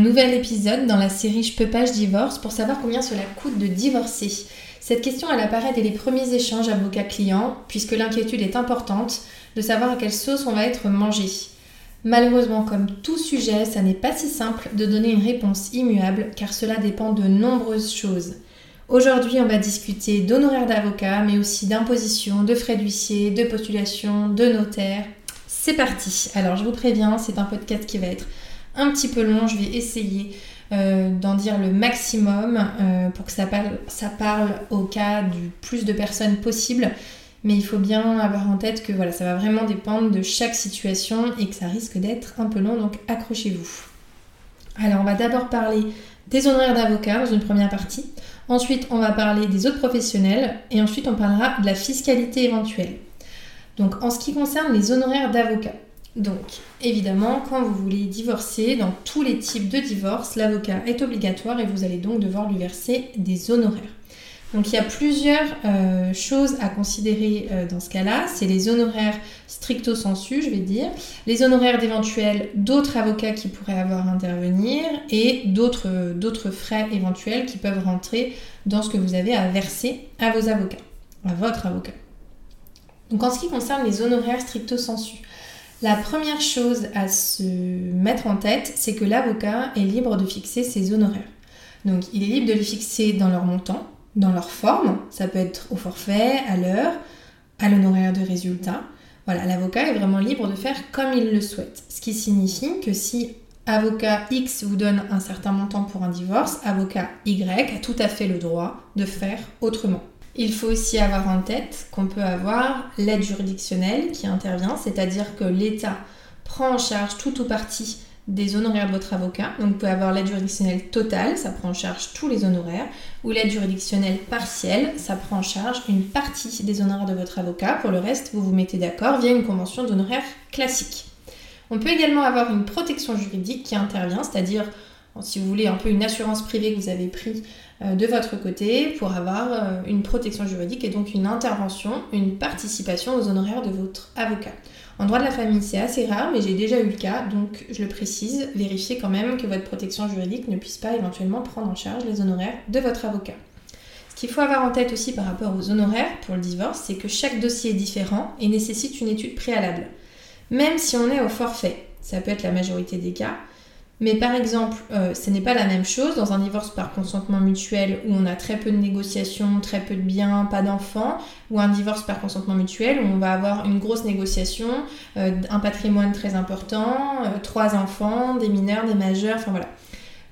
nouvel 0.00 0.34
épisode 0.34 0.86
dans 0.86 0.96
la 0.96 1.08
série 1.08 1.42
Je 1.42 1.56
peux 1.56 1.68
pas, 1.68 1.84
je 1.84 1.92
divorce 1.92 2.38
pour 2.38 2.52
savoir 2.52 2.80
combien 2.80 3.02
cela 3.02 3.22
coûte 3.40 3.58
de 3.58 3.66
divorcer. 3.66 4.46
Cette 4.80 5.02
question 5.02 5.28
elle 5.30 5.40
apparaît 5.40 5.72
dès 5.74 5.82
les 5.82 5.90
premiers 5.92 6.34
échanges 6.34 6.68
avocat-client 6.68 7.56
puisque 7.68 7.96
l'inquiétude 7.96 8.40
est 8.40 8.56
importante 8.56 9.20
de 9.54 9.60
savoir 9.60 9.92
à 9.92 9.96
quelle 9.96 10.12
sauce 10.12 10.46
on 10.46 10.52
va 10.52 10.66
être 10.66 10.88
mangé. 10.88 11.26
Malheureusement, 12.02 12.62
comme 12.62 12.86
tout 13.02 13.18
sujet, 13.18 13.66
ça 13.66 13.82
n'est 13.82 13.92
pas 13.92 14.16
si 14.16 14.26
simple 14.26 14.70
de 14.74 14.86
donner 14.86 15.12
une 15.12 15.22
réponse 15.22 15.70
immuable 15.74 16.30
car 16.34 16.52
cela 16.54 16.76
dépend 16.76 17.12
de 17.12 17.24
nombreuses 17.24 17.94
choses. 17.94 18.36
Aujourd'hui, 18.88 19.38
on 19.38 19.46
va 19.46 19.58
discuter 19.58 20.20
d'honoraires 20.20 20.66
d'avocat, 20.66 21.22
mais 21.22 21.38
aussi 21.38 21.66
d'imposition, 21.66 22.42
de 22.42 22.56
frais 22.56 22.76
d'huissier, 22.76 23.30
de 23.30 23.44
postulation, 23.44 24.28
de 24.28 24.46
notaire. 24.46 25.04
C'est 25.46 25.74
parti. 25.74 26.30
Alors, 26.34 26.56
je 26.56 26.64
vous 26.64 26.72
préviens, 26.72 27.16
c'est 27.16 27.38
un 27.38 27.44
podcast 27.44 27.86
qui 27.86 27.98
va 27.98 28.08
être 28.08 28.26
un 28.76 28.90
petit 28.90 29.08
peu 29.08 29.22
long. 29.22 29.46
Je 29.46 29.56
vais 29.56 29.76
essayer 29.76 30.36
euh, 30.72 31.10
d'en 31.10 31.34
dire 31.34 31.58
le 31.58 31.70
maximum 31.70 32.58
euh, 32.80 33.10
pour 33.10 33.24
que 33.24 33.32
ça 33.32 33.46
parle, 33.46 33.78
ça 33.88 34.08
parle 34.08 34.50
au 34.70 34.84
cas 34.84 35.22
du 35.22 35.50
plus 35.60 35.84
de 35.84 35.92
personnes 35.92 36.36
possible. 36.36 36.90
Mais 37.42 37.54
il 37.54 37.64
faut 37.64 37.78
bien 37.78 38.18
avoir 38.18 38.50
en 38.50 38.56
tête 38.58 38.82
que 38.82 38.92
voilà, 38.92 39.12
ça 39.12 39.24
va 39.24 39.36
vraiment 39.36 39.64
dépendre 39.64 40.10
de 40.10 40.22
chaque 40.22 40.54
situation 40.54 41.24
et 41.38 41.48
que 41.48 41.54
ça 41.54 41.66
risque 41.66 41.96
d'être 41.96 42.34
un 42.38 42.46
peu 42.46 42.60
long, 42.60 42.76
donc 42.76 42.98
accrochez-vous. 43.08 43.66
Alors 44.76 45.00
on 45.00 45.04
va 45.04 45.14
d'abord 45.14 45.48
parler 45.48 45.86
des 46.28 46.46
honoraires 46.46 46.74
d'avocat 46.74 47.24
dans 47.24 47.32
une 47.32 47.40
première 47.40 47.70
partie. 47.70 48.06
Ensuite, 48.48 48.86
on 48.90 48.98
va 48.98 49.12
parler 49.12 49.46
des 49.46 49.66
autres 49.66 49.78
professionnels 49.78 50.54
et 50.70 50.80
ensuite 50.82 51.08
on 51.08 51.14
parlera 51.14 51.60
de 51.60 51.66
la 51.66 51.74
fiscalité 51.74 52.44
éventuelle. 52.44 52.96
Donc 53.76 54.02
en 54.02 54.10
ce 54.10 54.18
qui 54.18 54.34
concerne 54.34 54.72
les 54.72 54.92
honoraires 54.92 55.30
d'avocat, 55.30 55.74
donc, 56.16 56.40
évidemment, 56.80 57.42
quand 57.48 57.62
vous 57.62 57.74
voulez 57.74 58.04
divorcer, 58.04 58.74
dans 58.74 58.92
tous 59.04 59.22
les 59.22 59.38
types 59.38 59.68
de 59.68 59.78
divorce, 59.78 60.34
l'avocat 60.34 60.82
est 60.86 61.02
obligatoire 61.02 61.60
et 61.60 61.66
vous 61.66 61.84
allez 61.84 61.98
donc 61.98 62.18
devoir 62.18 62.50
lui 62.50 62.58
verser 62.58 63.10
des 63.16 63.50
honoraires. 63.52 63.82
Donc, 64.52 64.66
il 64.66 64.74
y 64.74 64.78
a 64.78 64.82
plusieurs 64.82 65.46
euh, 65.64 66.12
choses 66.12 66.56
à 66.60 66.68
considérer 66.68 67.46
euh, 67.52 67.68
dans 67.68 67.78
ce 67.78 67.88
cas-là. 67.88 68.26
C'est 68.26 68.46
les 68.46 68.68
honoraires 68.68 69.14
stricto 69.46 69.94
sensu, 69.94 70.42
je 70.42 70.50
vais 70.50 70.56
dire, 70.56 70.88
les 71.28 71.44
honoraires 71.44 71.78
d'éventuels 71.78 72.48
d'autres 72.56 72.96
avocats 72.96 73.30
qui 73.30 73.46
pourraient 73.46 73.78
avoir 73.78 74.08
à 74.08 74.10
intervenir 74.10 74.82
et 75.10 75.42
d'autres 75.46 76.50
frais 76.50 76.88
éventuels 76.92 77.46
qui 77.46 77.58
peuvent 77.58 77.84
rentrer 77.84 78.36
dans 78.66 78.82
ce 78.82 78.90
que 78.90 78.98
vous 78.98 79.14
avez 79.14 79.36
à 79.36 79.46
verser 79.46 80.08
à 80.18 80.32
vos 80.32 80.48
avocats, 80.48 80.78
à 81.24 81.32
votre 81.34 81.66
avocat. 81.66 81.92
Donc, 83.10 83.22
en 83.22 83.30
ce 83.30 83.38
qui 83.38 83.48
concerne 83.48 83.84
les 83.84 84.02
honoraires 84.02 84.40
stricto 84.40 84.76
sensu, 84.76 85.18
la 85.82 85.96
première 85.96 86.40
chose 86.40 86.88
à 86.94 87.08
se 87.08 87.42
mettre 87.42 88.26
en 88.26 88.36
tête, 88.36 88.72
c'est 88.76 88.94
que 88.94 89.04
l'avocat 89.04 89.72
est 89.76 89.80
libre 89.80 90.16
de 90.16 90.26
fixer 90.26 90.62
ses 90.62 90.92
honoraires. 90.92 91.22
Donc 91.84 92.04
il 92.12 92.22
est 92.22 92.26
libre 92.26 92.48
de 92.48 92.52
les 92.52 92.62
fixer 92.62 93.14
dans 93.14 93.28
leur 93.28 93.44
montant, 93.44 93.86
dans 94.16 94.32
leur 94.32 94.50
forme, 94.50 94.98
ça 95.10 95.28
peut 95.28 95.38
être 95.38 95.68
au 95.70 95.76
forfait, 95.76 96.40
à 96.48 96.56
l'heure, 96.56 96.92
à 97.58 97.68
l'honoraire 97.68 98.12
de 98.12 98.20
résultat. 98.20 98.82
Voilà, 99.24 99.46
l'avocat 99.46 99.88
est 99.88 99.94
vraiment 99.94 100.18
libre 100.18 100.48
de 100.48 100.54
faire 100.54 100.76
comme 100.92 101.12
il 101.14 101.30
le 101.32 101.40
souhaite. 101.40 101.82
Ce 101.88 102.00
qui 102.00 102.12
signifie 102.12 102.80
que 102.80 102.92
si 102.92 103.36
avocat 103.66 104.26
X 104.30 104.64
vous 104.64 104.76
donne 104.76 105.02
un 105.10 105.20
certain 105.20 105.52
montant 105.52 105.84
pour 105.84 106.02
un 106.02 106.08
divorce, 106.08 106.58
avocat 106.64 107.08
Y 107.24 107.76
a 107.76 107.78
tout 107.78 107.96
à 107.98 108.08
fait 108.08 108.26
le 108.26 108.38
droit 108.38 108.82
de 108.96 109.04
faire 109.04 109.38
autrement. 109.60 110.02
Il 110.36 110.52
faut 110.52 110.68
aussi 110.68 110.98
avoir 110.98 111.28
en 111.28 111.42
tête 111.42 111.88
qu'on 111.90 112.06
peut 112.06 112.22
avoir 112.22 112.90
l'aide 112.98 113.22
juridictionnelle 113.22 114.12
qui 114.12 114.26
intervient, 114.26 114.76
c'est-à-dire 114.76 115.36
que 115.36 115.44
l'État 115.44 115.96
prend 116.44 116.74
en 116.74 116.78
charge 116.78 117.18
tout 117.18 117.40
ou 117.40 117.44
partie 117.44 117.98
des 118.28 118.54
honoraires 118.54 118.86
de 118.86 118.92
votre 118.92 119.12
avocat. 119.12 119.50
Donc 119.58 119.70
vous 119.70 119.74
pouvez 119.74 119.90
avoir 119.90 120.12
l'aide 120.12 120.26
juridictionnelle 120.26 120.84
totale, 120.90 121.36
ça 121.36 121.50
prend 121.50 121.70
en 121.70 121.74
charge 121.74 122.12
tous 122.14 122.28
les 122.28 122.44
honoraires, 122.44 122.86
ou 123.24 123.30
l'aide 123.30 123.50
juridictionnelle 123.50 124.18
partielle, 124.18 124.92
ça 124.96 125.16
prend 125.16 125.38
en 125.38 125.42
charge 125.42 125.82
une 125.88 126.04
partie 126.04 126.62
des 126.62 126.80
honoraires 126.80 127.06
de 127.06 127.14
votre 127.14 127.38
avocat. 127.38 127.74
Pour 127.74 127.90
le 127.90 127.98
reste, 127.98 128.30
vous 128.32 128.42
vous 128.42 128.52
mettez 128.52 128.78
d'accord 128.78 129.20
via 129.20 129.32
une 129.32 129.44
convention 129.44 129.84
d'honoraires 129.84 130.22
classique. 130.52 131.06
On 131.70 131.78
peut 131.78 131.90
également 131.90 132.22
avoir 132.22 132.52
une 132.52 132.64
protection 132.64 133.16
juridique 133.16 133.64
qui 133.64 133.76
intervient, 133.76 134.22
c'est-à-dire 134.22 134.64
si 135.22 135.38
vous 135.38 135.46
voulez 135.46 135.66
un 135.66 135.74
peu 135.74 135.88
une 135.88 136.02
assurance 136.04 136.42
privée 136.42 136.74
que 136.74 136.80
vous 136.80 136.88
avez 136.88 137.08
pris 137.08 137.30
euh, 137.30 137.42
de 137.82 138.06
votre 138.06 138.38
côté 138.40 138.88
pour 138.98 139.12
avoir 139.12 139.48
euh, 139.52 139.82
une 139.86 140.02
protection 140.02 140.46
juridique 140.46 140.84
et 140.84 140.90
donc 140.90 141.14
une 141.14 141.26
intervention, 141.26 141.92
une 142.12 142.36
participation 142.36 143.14
aux 143.14 143.28
honoraires 143.28 143.62
de 143.62 143.70
votre 143.70 144.10
avocat. 144.16 144.52
En 144.98 145.06
droit 145.06 145.18
de 145.18 145.24
la 145.24 145.30
famille, 145.30 145.62
c'est 145.62 145.80
assez 145.80 146.04
rare, 146.04 146.30
mais 146.30 146.42
j'ai 146.42 146.52
déjà 146.52 146.78
eu 146.78 146.86
le 146.86 146.96
cas, 146.96 147.24
donc 147.24 147.64
je 147.70 147.82
le 147.82 147.88
précise, 147.88 148.50
vérifiez 148.54 148.98
quand 148.98 149.08
même 149.08 149.38
que 149.38 149.46
votre 149.46 149.64
protection 149.64 150.06
juridique 150.08 150.46
ne 150.48 150.58
puisse 150.58 150.76
pas 150.76 150.94
éventuellement 150.94 151.40
prendre 151.40 151.70
en 151.70 151.74
charge 151.74 152.04
les 152.04 152.20
honoraires 152.20 152.52
de 152.68 152.80
votre 152.80 153.06
avocat. 153.06 153.32
Ce 154.10 154.14
qu'il 154.14 154.28
faut 154.28 154.42
avoir 154.42 154.62
en 154.62 154.72
tête 154.72 154.92
aussi 154.92 155.14
par 155.14 155.24
rapport 155.24 155.56
aux 155.56 155.70
honoraires 155.70 156.20
pour 156.26 156.34
le 156.34 156.42
divorce, 156.42 156.82
c'est 156.84 156.96
que 156.96 157.08
chaque 157.08 157.40
dossier 157.40 157.70
est 157.70 157.74
différent 157.74 158.34
et 158.38 158.48
nécessite 158.48 159.00
une 159.00 159.08
étude 159.08 159.36
préalable. 159.36 159.86
Même 160.50 160.76
si 160.76 160.96
on 160.96 161.10
est 161.10 161.22
au 161.22 161.30
forfait, 161.30 161.86
ça 162.02 162.20
peut 162.20 162.30
être 162.30 162.42
la 162.42 162.52
majorité 162.52 162.98
des 162.98 163.14
cas, 163.14 163.36
mais 164.00 164.14
par 164.14 164.34
exemple, 164.34 164.78
euh, 164.92 165.12
ce 165.12 165.28
n'est 165.28 165.42
pas 165.42 165.52
la 165.52 165.66
même 165.66 165.84
chose 165.84 166.16
dans 166.16 166.32
un 166.32 166.38
divorce 166.38 166.70
par 166.70 166.92
consentement 166.94 167.38
mutuel 167.38 168.00
où 168.08 168.14
on 168.14 168.24
a 168.24 168.34
très 168.34 168.56
peu 168.56 168.70
de 168.70 168.76
négociations, 168.78 169.60
très 169.60 169.80
peu 169.80 169.94
de 169.94 170.00
biens, 170.00 170.48
pas 170.50 170.62
d'enfants, 170.62 171.18
ou 171.50 171.60
un 171.60 171.68
divorce 171.68 172.02
par 172.02 172.18
consentement 172.18 172.54
mutuel 172.54 173.00
où 173.00 173.06
on 173.06 173.18
va 173.18 173.32
avoir 173.32 173.66
une 173.66 173.78
grosse 173.78 174.04
négociation, 174.04 174.68
euh, 175.18 175.32
un 175.50 175.60
patrimoine 175.60 176.12
très 176.12 176.34
important, 176.34 177.24
euh, 177.26 177.38
trois 177.42 177.74
enfants, 177.74 178.36
des 178.36 178.48
mineurs, 178.48 178.86
des 178.86 178.94
majeurs, 178.94 179.36
enfin 179.36 179.50
voilà. 179.50 179.68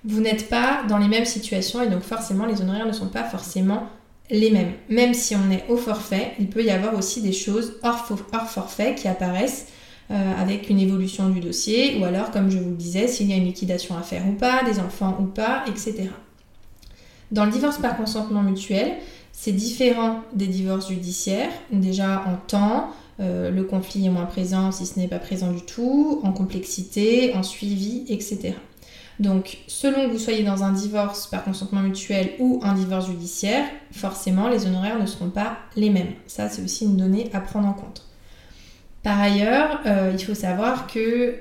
Vous 0.04 0.20
n'êtes 0.22 0.48
pas 0.48 0.84
dans 0.88 0.96
les 0.96 1.08
mêmes 1.08 1.26
situations 1.26 1.82
et 1.82 1.88
donc 1.88 2.02
forcément 2.02 2.46
les 2.46 2.62
honoraires 2.62 2.86
ne 2.86 2.92
sont 2.92 3.08
pas 3.08 3.24
forcément 3.24 3.88
les 4.30 4.50
mêmes. 4.50 4.72
Même 4.88 5.12
si 5.12 5.36
on 5.36 5.50
est 5.50 5.64
au 5.68 5.76
forfait, 5.76 6.32
il 6.38 6.48
peut 6.48 6.64
y 6.64 6.70
avoir 6.70 6.94
aussi 6.94 7.20
des 7.20 7.32
choses 7.32 7.74
hors 7.82 8.06
forfait 8.48 8.94
qui 8.94 9.08
apparaissent 9.08 9.66
avec 10.10 10.70
une 10.70 10.80
évolution 10.80 11.28
du 11.28 11.41
dossier, 11.41 11.98
ou 11.98 12.04
alors, 12.04 12.30
comme 12.30 12.50
je 12.50 12.58
vous 12.58 12.70
le 12.70 12.76
disais, 12.76 13.08
s'il 13.08 13.28
y 13.28 13.34
a 13.34 13.36
une 13.36 13.44
liquidation 13.44 13.96
à 13.96 14.02
faire 14.02 14.26
ou 14.26 14.32
pas, 14.32 14.64
des 14.64 14.80
enfants 14.80 15.19
ou 15.20 15.24
pas, 15.24 15.64
etc. 15.69 16.08
Dans 17.30 17.44
le 17.44 17.50
divorce 17.50 17.78
par 17.78 17.96
consentement 17.96 18.42
mutuel, 18.42 18.94
c'est 19.32 19.52
différent 19.52 20.22
des 20.32 20.47
divorces 20.47 20.88
judiciaires, 20.88 21.50
déjà 21.70 22.24
en 22.26 22.36
temps, 22.47 22.91
euh, 23.20 23.50
le 23.50 23.64
conflit 23.64 24.06
est 24.06 24.10
moins 24.10 24.26
présent 24.26 24.72
si 24.72 24.86
ce 24.86 24.98
n'est 24.98 25.08
pas 25.08 25.18
présent 25.18 25.52
du 25.52 25.62
tout, 25.62 26.20
en 26.24 26.32
complexité, 26.32 27.34
en 27.34 27.42
suivi, 27.42 28.04
etc. 28.08 28.54
Donc, 29.20 29.58
selon 29.66 30.06
que 30.06 30.12
vous 30.12 30.18
soyez 30.18 30.44
dans 30.44 30.62
un 30.62 30.72
divorce 30.72 31.26
par 31.26 31.44
consentement 31.44 31.80
mutuel 31.80 32.30
ou 32.38 32.60
un 32.62 32.74
divorce 32.74 33.06
judiciaire, 33.06 33.64
forcément, 33.91 34.48
les 34.48 34.66
honoraires 34.66 34.98
ne 34.98 35.06
seront 35.06 35.30
pas 35.30 35.58
les 35.76 35.91
mêmes. 35.91 36.14
Ça, 36.28 36.48
c'est 36.48 36.62
aussi 36.62 36.84
une 36.84 36.97
donnée 36.97 37.28
à 37.32 37.41
prendre 37.41 37.66
en 37.66 37.72
compte. 37.72 38.07
Par 39.08 39.22
ailleurs, 39.22 39.80
euh, 39.86 40.12
il 40.12 40.22
faut 40.22 40.34
savoir 40.34 40.86
que 40.86 41.36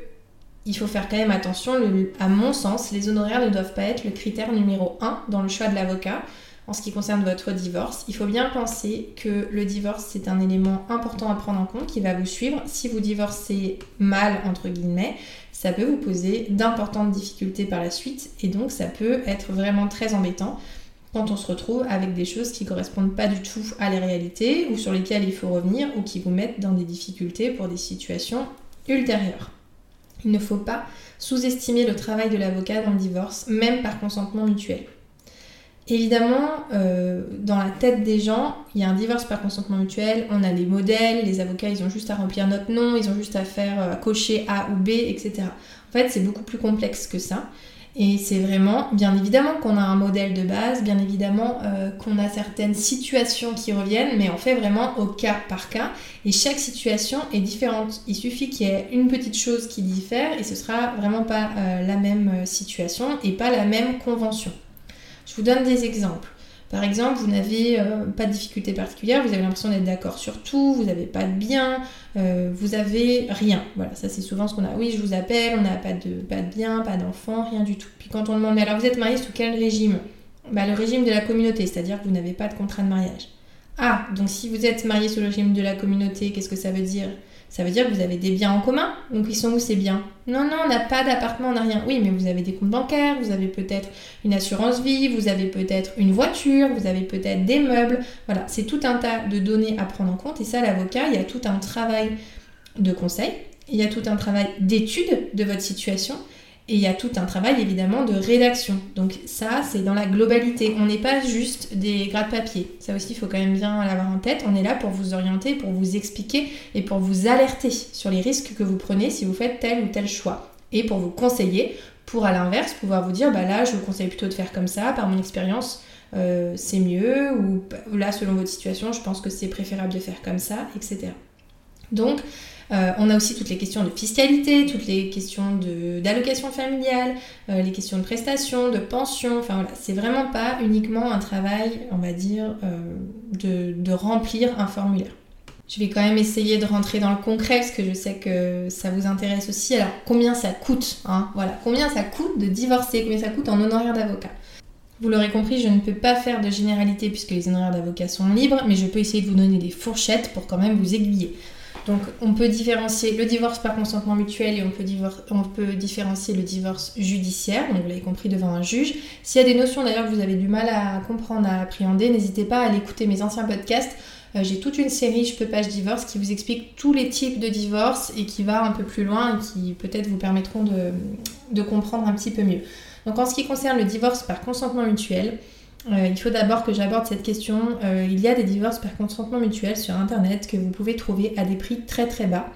il 0.65 0.77
faut 0.77 0.87
faire 0.87 1.09
quand 1.09 1.17
même 1.17 1.31
attention, 1.31 1.73
à 2.17 2.29
mon 2.29 2.53
sens, 2.53 2.93
les 2.93 3.09
honoraires 3.09 3.41
ne 3.41 3.49
doivent 3.49 3.73
pas 3.73 3.81
être 3.81 4.05
le 4.05 4.11
critère 4.11 4.53
numéro 4.53 4.97
1 5.01 5.23
dans 5.27 5.41
le 5.41 5.49
choix 5.49 5.67
de 5.67 5.75
l'avocat 5.75 6.21
en 6.67 6.71
ce 6.71 6.81
qui 6.81 6.93
concerne 6.93 7.25
votre 7.25 7.51
divorce. 7.51 8.05
Il 8.07 8.15
faut 8.15 8.25
bien 8.25 8.49
penser 8.49 9.09
que 9.21 9.49
le 9.51 9.65
divorce, 9.65 10.05
c'est 10.07 10.29
un 10.29 10.39
élément 10.39 10.85
important 10.87 11.29
à 11.29 11.35
prendre 11.35 11.59
en 11.59 11.65
compte 11.65 11.87
qui 11.87 11.99
va 11.99 12.13
vous 12.13 12.25
suivre. 12.25 12.61
Si 12.67 12.87
vous 12.87 13.01
divorcez 13.01 13.79
mal, 13.99 14.37
entre 14.45 14.69
guillemets, 14.69 15.17
ça 15.51 15.73
peut 15.73 15.83
vous 15.83 15.97
poser 15.97 16.47
d'importantes 16.49 17.11
difficultés 17.11 17.65
par 17.65 17.83
la 17.83 17.91
suite 17.91 18.29
et 18.41 18.47
donc 18.47 18.71
ça 18.71 18.85
peut 18.85 19.23
être 19.25 19.51
vraiment 19.51 19.89
très 19.89 20.13
embêtant 20.13 20.57
quand 21.13 21.31
on 21.31 21.37
se 21.37 21.47
retrouve 21.47 21.85
avec 21.89 22.13
des 22.13 22.25
choses 22.25 22.51
qui 22.51 22.65
correspondent 22.65 23.15
pas 23.15 23.27
du 23.27 23.41
tout 23.41 23.63
à 23.79 23.89
la 23.89 23.99
réalité 23.99 24.67
ou 24.71 24.77
sur 24.77 24.91
lesquelles 24.91 25.23
il 25.23 25.33
faut 25.33 25.49
revenir 25.49 25.89
ou 25.97 26.01
qui 26.01 26.19
vous 26.19 26.29
mettent 26.29 26.59
dans 26.59 26.73
des 26.73 26.83
difficultés 26.83 27.51
pour 27.51 27.67
des 27.67 27.77
situations 27.77 28.45
ultérieures. 28.87 29.51
Il 30.25 30.31
ne 30.31 30.39
faut 30.39 30.57
pas 30.57 30.85
sous-estimer 31.19 31.85
le 31.85 31.95
travail 31.95 32.29
de 32.29 32.37
l'avocat 32.37 32.81
dans 32.81 32.91
le 32.91 32.97
divorce, 32.97 33.47
même 33.47 33.81
par 33.81 33.99
consentement 33.99 34.45
mutuel. 34.45 34.83
Évidemment, 35.89 36.65
euh, 36.73 37.23
dans 37.39 37.57
la 37.57 37.69
tête 37.69 38.03
des 38.03 38.19
gens, 38.19 38.57
il 38.75 38.81
y 38.81 38.83
a 38.83 38.89
un 38.89 38.93
divorce 38.93 39.23
par 39.23 39.41
consentement 39.41 39.77
mutuel, 39.77 40.27
on 40.31 40.43
a 40.43 40.51
les 40.51 40.65
modèles, 40.65 41.23
les 41.23 41.39
avocats, 41.39 41.69
ils 41.69 41.81
ont 41.81 41.89
juste 41.89 42.09
à 42.09 42.15
remplir 42.15 42.45
notre 42.47 42.69
nom, 42.71 42.97
ils 42.97 43.09
ont 43.09 43.15
juste 43.15 43.37
à 43.37 43.45
faire 43.45 43.81
euh, 43.81 43.95
cocher 43.95 44.43
A 44.49 44.67
ou 44.69 44.75
B, 44.75 44.89
etc. 44.89 45.43
En 45.43 45.91
fait, 45.91 46.09
c'est 46.09 46.19
beaucoup 46.19 46.43
plus 46.43 46.57
complexe 46.57 47.07
que 47.07 47.19
ça. 47.19 47.49
Et 47.99 48.19
c'est 48.19 48.39
vraiment, 48.39 48.89
bien 48.91 49.15
évidemment 49.17 49.55
qu'on 49.59 49.75
a 49.75 49.81
un 49.81 49.95
modèle 49.95 50.35
de 50.35 50.43
base, 50.43 50.83
bien 50.83 50.99
évidemment 50.99 51.57
euh, 51.63 51.89
qu'on 51.89 52.19
a 52.19 52.29
certaines 52.29 52.75
situations 52.75 53.55
qui 53.55 53.73
reviennent, 53.73 54.19
mais 54.19 54.29
on 54.29 54.37
fait 54.37 54.53
vraiment 54.53 54.99
au 54.99 55.07
cas 55.07 55.35
par 55.49 55.67
cas. 55.69 55.91
Et 56.23 56.31
chaque 56.31 56.59
situation 56.59 57.17
est 57.33 57.39
différente. 57.39 58.01
Il 58.05 58.15
suffit 58.15 58.51
qu'il 58.51 58.67
y 58.67 58.69
ait 58.69 58.87
une 58.91 59.07
petite 59.07 59.35
chose 59.35 59.67
qui 59.67 59.81
diffère 59.81 60.39
et 60.39 60.43
ce 60.43 60.53
sera 60.53 60.93
vraiment 60.99 61.23
pas 61.23 61.49
euh, 61.57 61.87
la 61.87 61.97
même 61.97 62.31
euh, 62.35 62.45
situation 62.45 63.17
et 63.23 63.31
pas 63.31 63.49
la 63.49 63.65
même 63.65 63.97
convention. 63.97 64.51
Je 65.25 65.33
vous 65.35 65.41
donne 65.41 65.63
des 65.63 65.83
exemples. 65.83 66.29
Par 66.69 66.83
exemple, 66.83 67.19
vous 67.19 67.27
n'avez 67.27 67.79
euh, 67.79 68.05
pas 68.05 68.25
de 68.25 68.31
difficulté 68.33 68.73
particulière, 68.73 69.23
vous 69.25 69.33
avez 69.33 69.41
l'impression 69.41 69.69
d'être 69.69 69.85
d'accord 69.85 70.17
sur 70.17 70.43
tout, 70.43 70.73
vous 70.73 70.83
n'avez 70.83 71.05
pas 71.05 71.23
de 71.23 71.31
bien, 71.31 71.81
euh, 72.17 72.51
vous 72.53 72.75
avez 72.75 73.27
rien. 73.29 73.63
Voilà, 73.77 73.95
ça 73.95 74.09
c'est 74.09 74.21
souvent 74.21 74.49
ce 74.49 74.55
qu'on 74.55 74.65
a. 74.65 74.75
Oui, 74.75 74.93
je 74.95 75.01
vous 75.01 75.13
appelle, 75.13 75.57
on 75.57 75.61
n'a 75.61 75.77
pas 75.77 75.93
de, 75.93 76.15
pas 76.27 76.41
bien, 76.41 76.81
pas 76.81 76.97
d'enfant, 76.97 77.49
rien 77.49 77.63
du 77.63 77.77
tout. 77.77 77.87
Puis 77.99 78.09
quand 78.09 78.27
on 78.27 78.35
demande, 78.35 78.55
mais 78.55 78.63
alors 78.63 78.79
vous 78.79 78.85
êtes 78.85 78.97
marié 78.97 79.15
sous 79.15 79.31
quel 79.33 79.53
régime? 79.57 79.99
Bah, 80.51 80.67
Le 80.67 80.73
régime 80.73 81.05
de 81.05 81.09
la 81.09 81.21
communauté, 81.21 81.67
c'est-à-dire 81.67 82.01
que 82.01 82.07
vous 82.07 82.13
n'avez 82.13 82.33
pas 82.33 82.49
de 82.49 82.53
contrat 82.53 82.83
de 82.83 82.89
mariage. 82.89 83.29
Ah, 83.77 84.07
donc 84.15 84.27
si 84.27 84.49
vous 84.49 84.65
êtes 84.65 84.83
marié 84.85 85.07
sous 85.07 85.21
le 85.21 85.27
régime 85.27 85.53
de 85.53 85.61
la 85.61 85.75
communauté, 85.75 86.31
qu'est-ce 86.31 86.49
que 86.49 86.55
ça 86.55 86.71
veut 86.71 86.81
dire? 86.81 87.09
Ça 87.49 87.63
veut 87.63 87.71
dire 87.71 87.87
que 87.87 87.93
vous 87.93 88.01
avez 88.01 88.17
des 88.17 88.31
biens 88.31 88.51
en 88.51 88.61
commun. 88.61 88.93
Donc 89.11 89.25
ils 89.29 89.35
sont 89.35 89.51
où 89.51 89.59
ces 89.59 89.75
biens? 89.75 90.03
Non, 90.27 90.43
non, 90.43 90.57
on 90.65 90.69
n'a 90.69 90.81
pas 90.81 91.03
d'appartement, 91.03 91.49
on 91.49 91.53
n'a 91.53 91.61
rien. 91.61 91.83
Oui, 91.87 91.99
mais 92.03 92.09
vous 92.09 92.27
avez 92.27 92.41
des 92.41 92.53
comptes 92.53 92.69
bancaires, 92.69 93.15
vous 93.21 93.31
avez 93.31 93.47
peut-être 93.47 93.89
une 94.25 94.33
assurance 94.33 94.81
vie, 94.81 95.07
vous 95.07 95.27
avez 95.27 95.45
peut-être 95.45 95.91
une 95.97 96.11
voiture, 96.11 96.67
vous 96.77 96.87
avez 96.87 97.01
peut-être 97.01 97.45
des 97.45 97.59
meubles. 97.59 97.99
Voilà, 98.25 98.43
c'est 98.47 98.63
tout 98.63 98.81
un 98.83 98.95
tas 98.95 99.19
de 99.19 99.39
données 99.39 99.75
à 99.79 99.85
prendre 99.85 100.11
en 100.11 100.17
compte. 100.17 100.41
Et 100.41 100.43
ça, 100.43 100.61
l'avocat, 100.61 101.07
il 101.07 101.15
y 101.15 101.17
a 101.17 101.23
tout 101.23 101.41
un 101.45 101.59
travail 101.59 102.11
de 102.77 102.91
conseil, 102.91 103.31
il 103.69 103.77
y 103.77 103.83
a 103.83 103.87
tout 103.87 104.03
un 104.05 104.17
travail 104.17 104.47
d'étude 104.59 105.29
de 105.33 105.43
votre 105.43 105.61
situation. 105.61 106.15
Et 106.69 106.75
il 106.75 106.81
y 106.81 106.87
a 106.87 106.93
tout 106.93 107.11
un 107.15 107.25
travail 107.25 107.61
évidemment 107.61 108.03
de 108.03 108.13
rédaction. 108.13 108.75
Donc 108.95 109.19
ça, 109.25 109.61
c'est 109.69 109.83
dans 109.85 109.93
la 109.93 110.05
globalité. 110.05 110.75
On 110.77 110.85
n'est 110.85 110.97
pas 110.97 111.21
juste 111.21 111.77
des 111.77 112.07
gras 112.07 112.23
de 112.23 112.31
papier. 112.31 112.75
Ça 112.79 112.93
aussi, 112.93 113.13
il 113.13 113.15
faut 113.15 113.27
quand 113.27 113.37
même 113.37 113.53
bien 113.53 113.85
l'avoir 113.85 114.09
en 114.09 114.19
tête. 114.19 114.43
On 114.45 114.53
est 114.53 114.63
là 114.63 114.75
pour 114.75 114.89
vous 114.89 115.13
orienter, 115.13 115.55
pour 115.55 115.71
vous 115.71 115.95
expliquer 115.95 116.49
et 116.75 116.81
pour 116.81 116.99
vous 116.99 117.27
alerter 117.27 117.69
sur 117.69 118.09
les 118.09 118.19
risques 118.19 118.53
que 118.57 118.63
vous 118.63 118.75
prenez 118.75 119.09
si 119.09 119.23
vous 119.23 119.33
faites 119.33 119.61
tel 119.61 119.85
ou 119.85 119.87
tel 119.87 120.09
choix. 120.09 120.51
Et 120.73 120.83
pour 120.85 120.97
vous 120.97 121.09
conseiller, 121.09 121.77
pour 122.05 122.25
à 122.25 122.33
l'inverse 122.33 122.73
pouvoir 122.73 123.05
vous 123.05 123.13
dire, 123.13 123.31
bah 123.31 123.43
là, 123.43 123.63
je 123.63 123.71
vous 123.71 123.85
conseille 123.85 124.07
plutôt 124.07 124.27
de 124.27 124.33
faire 124.33 124.51
comme 124.51 124.67
ça, 124.67 124.91
par 124.93 125.07
mon 125.07 125.17
expérience, 125.17 125.83
euh, 126.15 126.53
c'est 126.55 126.79
mieux, 126.79 127.31
ou 127.31 127.63
là, 127.95 128.11
selon 128.11 128.33
votre 128.33 128.49
situation, 128.49 128.91
je 128.91 129.01
pense 129.01 129.21
que 129.21 129.29
c'est 129.29 129.47
préférable 129.47 129.93
de 129.93 129.99
faire 129.99 130.21
comme 130.21 130.39
ça, 130.39 130.67
etc. 130.75 131.09
Donc, 131.91 132.19
euh, 132.71 132.91
on 132.97 133.09
a 133.09 133.15
aussi 133.15 133.35
toutes 133.35 133.49
les 133.49 133.57
questions 133.57 133.83
de 133.83 133.89
fiscalité, 133.89 134.65
toutes 134.65 134.87
les 134.87 135.09
questions 135.09 135.57
d'allocation 136.03 136.51
familiale, 136.51 137.15
euh, 137.49 137.61
les 137.61 137.71
questions 137.71 137.97
de 137.97 138.03
prestations, 138.03 138.69
de 138.71 138.79
pension. 138.79 139.39
Enfin 139.39 139.55
voilà, 139.55 139.69
c'est 139.73 139.93
vraiment 139.93 140.31
pas 140.31 140.57
uniquement 140.61 141.11
un 141.11 141.19
travail, 141.19 141.81
on 141.91 141.97
va 141.97 142.11
dire, 142.11 142.55
euh, 142.63 142.95
de, 143.33 143.93
remplir 143.93 144.59
un 144.59 144.67
formulaire. 144.67 145.11
Je 145.69 145.79
vais 145.79 145.89
quand 145.89 146.01
même 146.01 146.17
essayer 146.17 146.57
de 146.57 146.65
rentrer 146.65 146.99
dans 146.99 147.09
le 147.09 147.17
concret 147.17 147.59
parce 147.59 147.71
que 147.71 147.83
je 147.83 147.93
sais 147.93 148.15
que 148.15 148.67
ça 148.69 148.89
vous 148.89 149.07
intéresse 149.07 149.49
aussi. 149.49 149.75
Alors, 149.75 149.91
combien 150.05 150.33
ça 150.33 150.49
coûte 150.49 150.99
hein 151.05 151.29
combien 151.63 151.89
ça 151.89 152.03
coûte 152.03 152.39
de 152.39 152.47
divorcer 152.47 153.03
Combien 153.03 153.19
ça 153.19 153.29
coûte 153.29 153.49
en 153.49 153.59
honoraire 153.59 153.93
d'avocat? 153.93 154.29
Vous 155.01 155.09
l'aurez 155.09 155.29
compris, 155.29 155.61
je 155.61 155.67
ne 155.67 155.79
peux 155.79 155.93
pas 155.93 156.15
faire 156.15 156.41
de 156.41 156.49
généralité 156.49 157.09
puisque 157.09 157.31
les 157.31 157.47
honoraires 157.47 157.71
d'avocat 157.71 158.07
sont 158.07 158.29
libres, 158.29 158.63
mais 158.67 158.75
je 158.75 158.87
peux 158.87 158.99
essayer 158.99 159.21
de 159.21 159.27
vous 159.27 159.35
donner 159.35 159.57
des 159.57 159.69
fourchettes 159.69 160.31
pour 160.33 160.47
quand 160.47 160.57
même 160.57 160.77
vous 160.77 160.95
aiguiller. 160.95 161.35
Donc 161.87 162.01
on 162.21 162.33
peut 162.33 162.49
différencier 162.49 163.15
le 163.15 163.25
divorce 163.25 163.59
par 163.59 163.75
consentement 163.75 164.15
mutuel 164.15 164.57
et 164.57 164.63
on 164.63 164.71
peut, 165.43 165.73
différencier 165.73 166.35
le 166.35 166.43
divorce 166.43 166.93
judiciaire, 166.97 167.67
donc 167.73 167.83
vous 167.83 167.87
l'avez 167.87 168.01
compris 168.01 168.27
devant 168.27 168.49
un 168.49 168.61
juge. 168.61 168.93
S'il 169.23 169.41
y 169.41 169.45
a 169.45 169.47
des 169.47 169.57
notions 169.57 169.83
d'ailleurs 169.83 170.05
que 170.05 170.13
vous 170.13 170.19
avez 170.19 170.35
du 170.35 170.49
mal 170.49 170.67
à 170.69 171.01
comprendre, 171.07 171.47
à 171.47 171.61
appréhender, 171.61 172.09
n'hésitez 172.09 172.43
pas 172.43 172.59
à 172.59 172.67
aller 172.67 172.77
écouter 172.77 173.07
mes 173.07 173.21
anciens 173.21 173.45
podcasts. 173.45 173.95
Euh, 174.35 174.43
j'ai 174.43 174.59
toute 174.59 174.77
une 174.77 174.89
série 174.89 175.23
Je 175.23 175.35
peux 175.35 175.45
pas, 175.45 175.61
je 175.61 175.69
divorce 175.69 176.03
qui 176.03 176.17
vous 176.17 176.31
explique 176.31 176.75
tous 176.75 176.91
les 176.91 177.07
types 177.07 177.39
de 177.39 177.47
divorce 177.47 178.11
et 178.17 178.25
qui 178.25 178.43
va 178.43 178.65
un 178.65 178.71
peu 178.71 178.83
plus 178.83 179.05
loin 179.05 179.37
et 179.37 179.41
qui 179.41 179.73
peut-être 179.73 180.07
vous 180.07 180.17
permettront 180.17 180.65
de 181.51 181.61
comprendre 181.61 182.05
un 182.07 182.13
petit 182.13 182.31
peu 182.31 182.43
mieux. 182.43 182.59
Donc 183.05 183.17
en 183.17 183.25
ce 183.25 183.33
qui 183.33 183.47
concerne 183.47 183.77
le 183.77 183.85
divorce 183.85 184.23
par 184.23 184.41
consentement 184.41 184.83
mutuel, 184.83 185.39
euh, 185.91 186.07
il 186.07 186.17
faut 186.17 186.29
d'abord 186.29 186.63
que 186.63 186.73
j'aborde 186.73 187.05
cette 187.05 187.23
question. 187.23 187.77
Euh, 187.83 188.05
il 188.09 188.19
y 188.19 188.27
a 188.27 188.35
des 188.35 188.43
divorces 188.43 188.79
par 188.79 188.95
consentement 188.97 189.39
mutuel 189.39 189.77
sur 189.77 189.95
Internet 189.95 190.47
que 190.47 190.57
vous 190.57 190.69
pouvez 190.69 190.95
trouver 190.95 191.33
à 191.37 191.45
des 191.45 191.55
prix 191.55 191.81
très 191.81 192.07
très 192.07 192.27
bas. 192.27 192.47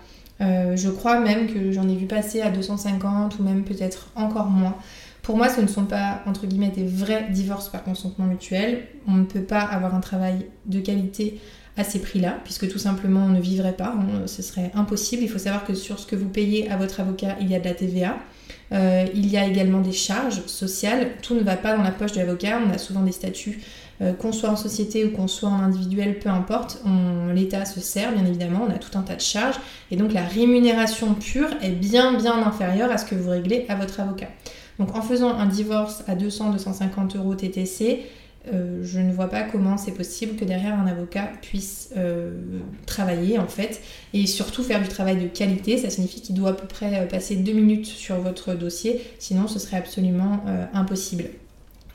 Euh, 0.42 0.76
je 0.76 0.90
crois 0.90 1.20
même 1.20 1.48
que 1.48 1.72
j'en 1.72 1.88
ai 1.88 1.96
vu 1.96 2.08
passer 2.08 2.42
à 2.42 2.50
250 2.50 3.40
ou 3.40 3.44
même 3.44 3.64
peut-être 3.64 4.10
encore 4.16 4.48
moins. 4.48 4.76
Pour 5.22 5.38
moi, 5.38 5.50
ce 5.50 5.62
ne 5.62 5.68
sont 5.68 5.86
pas, 5.86 6.24
entre 6.26 6.48
guillemets, 6.48 6.72
des 6.76 6.86
vrais 6.86 7.28
divorces 7.30 7.70
par 7.70 7.84
consentement 7.84 8.26
mutuel. 8.26 8.88
On 9.08 9.14
ne 9.14 9.26
peut 9.26 9.44
pas 9.44 9.62
avoir 9.62 9.94
un 9.94 10.00
travail 10.00 10.48
de 10.66 10.80
qualité 10.80 11.40
à 11.78 11.84
ces 11.84 12.00
prix-là, 12.00 12.40
puisque 12.44 12.68
tout 12.68 12.80
simplement 12.80 13.22
on 13.22 13.30
ne 13.30 13.40
vivrait 13.40 13.76
pas, 13.76 13.96
ce 14.26 14.42
serait 14.42 14.72
impossible. 14.74 15.24
Il 15.24 15.30
faut 15.30 15.40
savoir 15.40 15.64
que 15.64 15.74
sur 15.74 16.00
ce 16.00 16.08
que 16.08 16.18
vous 16.18 16.28
payez 16.28 16.70
à 16.70 16.76
votre 16.76 17.00
avocat, 17.00 17.38
il 17.40 17.50
y 17.50 17.56
a 17.56 17.60
de 17.60 17.66
la 17.66 17.76
TVA. 17.76 18.18
Euh, 18.74 19.06
il 19.14 19.30
y 19.30 19.38
a 19.38 19.46
également 19.46 19.82
des 19.82 19.92
charges 19.92 20.46
sociales. 20.46 21.10
Tout 21.22 21.36
ne 21.36 21.42
va 21.42 21.58
pas 21.58 21.76
dans 21.76 21.84
la 21.84 21.92
poche 21.92 22.14
de 22.14 22.20
l'avocat. 22.20 22.60
On 22.66 22.74
a 22.74 22.78
souvent 22.78 23.02
des 23.02 23.12
statuts, 23.12 23.60
euh, 24.02 24.14
qu'on 24.14 24.32
soit 24.32 24.50
en 24.50 24.56
société 24.56 25.04
ou 25.06 25.12
qu'on 25.12 25.28
soit 25.28 25.50
en 25.50 25.60
individuel, 25.60 26.20
peu 26.20 26.30
importe. 26.30 26.82
L'État 27.34 27.66
se 27.66 27.82
sert, 27.82 28.14
bien 28.14 28.26
évidemment. 28.26 28.66
On 28.68 28.72
a 28.72 28.78
tout 28.78 28.98
un 28.98 29.02
tas 29.02 29.16
de 29.16 29.22
charges. 29.22 29.60
Et 29.92 29.98
donc 29.98 30.14
la 30.14 30.24
rémunération 30.24 31.14
pure 31.14 31.50
est 31.62 31.72
bien, 31.72 32.14
bien 32.14 32.42
inférieure 32.46 32.92
à 32.92 32.98
ce 32.98 33.06
que 33.06 33.16
vous 33.16 33.30
réglez 33.30 33.66
à 33.68 33.76
votre 33.76 34.00
avocat. 34.00 34.30
Donc 34.80 34.96
en 34.96 35.02
faisant 35.02 35.34
un 35.38 35.46
divorce 35.46 36.04
à 36.08 36.16
200-250 36.16 37.18
euros 37.18 37.36
TTC, 37.36 38.04
euh, 38.52 38.80
je 38.84 39.00
ne 39.00 39.14
vois 39.14 39.30
pas 39.30 39.44
comment 39.44 39.78
c'est 39.78 39.92
possible 39.92 40.36
que 40.36 40.46
derrière 40.46 40.74
un 40.74 40.88
avocat 40.88 41.30
puisse 41.44 41.92
euh, 41.96 42.32
travailler 42.88 43.38
en 43.38 43.48
fait 43.48 43.82
et 44.14 44.26
surtout 44.26 44.64
faire 44.64 44.82
du 44.82 44.88
travail 44.88 45.18
de 45.18 45.28
qualité. 45.28 45.78
Ça 45.78 45.92
signifie 45.92 46.22
qu'il 46.22 46.36
doit 46.36 46.50
à 46.50 46.54
peu 46.54 46.68
près 46.68 47.02
euh, 47.02 47.06
passer 47.06 47.36
deux 47.36 47.54
minutes 47.54 47.86
sur 47.86 48.18
votre 48.18 48.56
dossier, 48.56 49.02
sinon 49.20 49.48
ce 49.48 49.60
serait 49.60 49.78
absolument 49.78 50.44
impossible. 50.74 51.26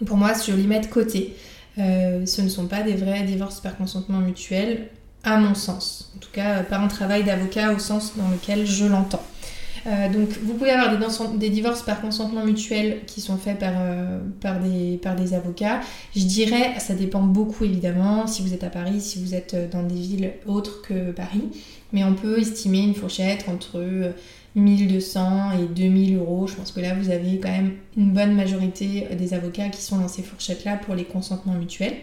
Pour 0.04 0.16
moi, 0.16 0.32
je 0.34 0.52
les 0.52 0.66
mets 0.66 0.80
de 0.80 0.86
côté. 0.86 1.34
ce 1.76 2.42
ne 2.42 2.48
sont 2.48 2.66
pas 2.66 2.82
des 2.82 2.94
vrais 2.94 3.22
divorces 3.22 3.60
par 3.60 3.76
consentement 3.76 4.18
mutuel, 4.18 4.88
à 5.24 5.38
mon 5.38 5.54
sens. 5.54 6.12
En 6.16 6.20
tout 6.20 6.30
cas, 6.32 6.62
pas 6.62 6.78
un 6.78 6.88
travail 6.88 7.24
d'avocat 7.24 7.72
au 7.72 7.78
sens 7.78 8.12
dans 8.16 8.28
lequel 8.28 8.66
je 8.66 8.84
l'entends. 8.84 9.24
Euh, 9.86 10.08
donc 10.08 10.30
vous 10.42 10.54
pouvez 10.54 10.70
avoir 10.70 10.90
des, 11.36 11.48
divorces 11.50 11.82
par 11.82 12.00
consentement 12.00 12.44
mutuel 12.44 13.02
qui 13.06 13.20
sont 13.20 13.36
faits 13.36 13.62
euh, 13.62 14.18
par, 14.40 14.58
des, 14.58 15.34
avocats. 15.34 15.80
Je 16.14 16.24
dirais, 16.24 16.74
ça 16.78 16.94
dépend 16.94 17.22
beaucoup 17.22 17.64
évidemment, 17.64 18.26
si 18.26 18.42
vous 18.42 18.52
êtes 18.52 18.64
à 18.64 18.70
Paris, 18.70 19.00
si 19.00 19.22
vous 19.22 19.34
êtes 19.34 19.54
euh, 19.54 19.68
dans 19.68 19.84
des 19.84 19.94
villes 19.94 20.32
autres 20.46 20.82
que 20.82 21.12
Paris, 21.12 21.44
mais 21.92 22.02
on 22.02 22.14
peut 22.14 22.40
estimer 22.40 22.80
une 22.80 22.94
fourchette 22.94 23.46
entre 23.48 24.12
1200 24.56 25.52
et 25.60 25.66
2000 25.66 26.16
euros. 26.16 26.48
Je 26.48 26.56
pense 26.56 26.72
que 26.72 26.80
là, 26.80 26.94
vous 26.94 27.10
avez 27.10 27.38
quand 27.38 27.50
même 27.50 27.74
une 27.96 28.12
bonne 28.12 28.34
majorité 28.34 29.06
des 29.16 29.34
avocats 29.34 29.68
qui 29.68 29.82
sont 29.82 29.98
dans 29.98 30.08
ces 30.08 30.22
fourchettes-là 30.22 30.78
pour 30.78 30.96
les 30.96 31.04
consentements 31.04 31.54
mutuels. 31.54 31.94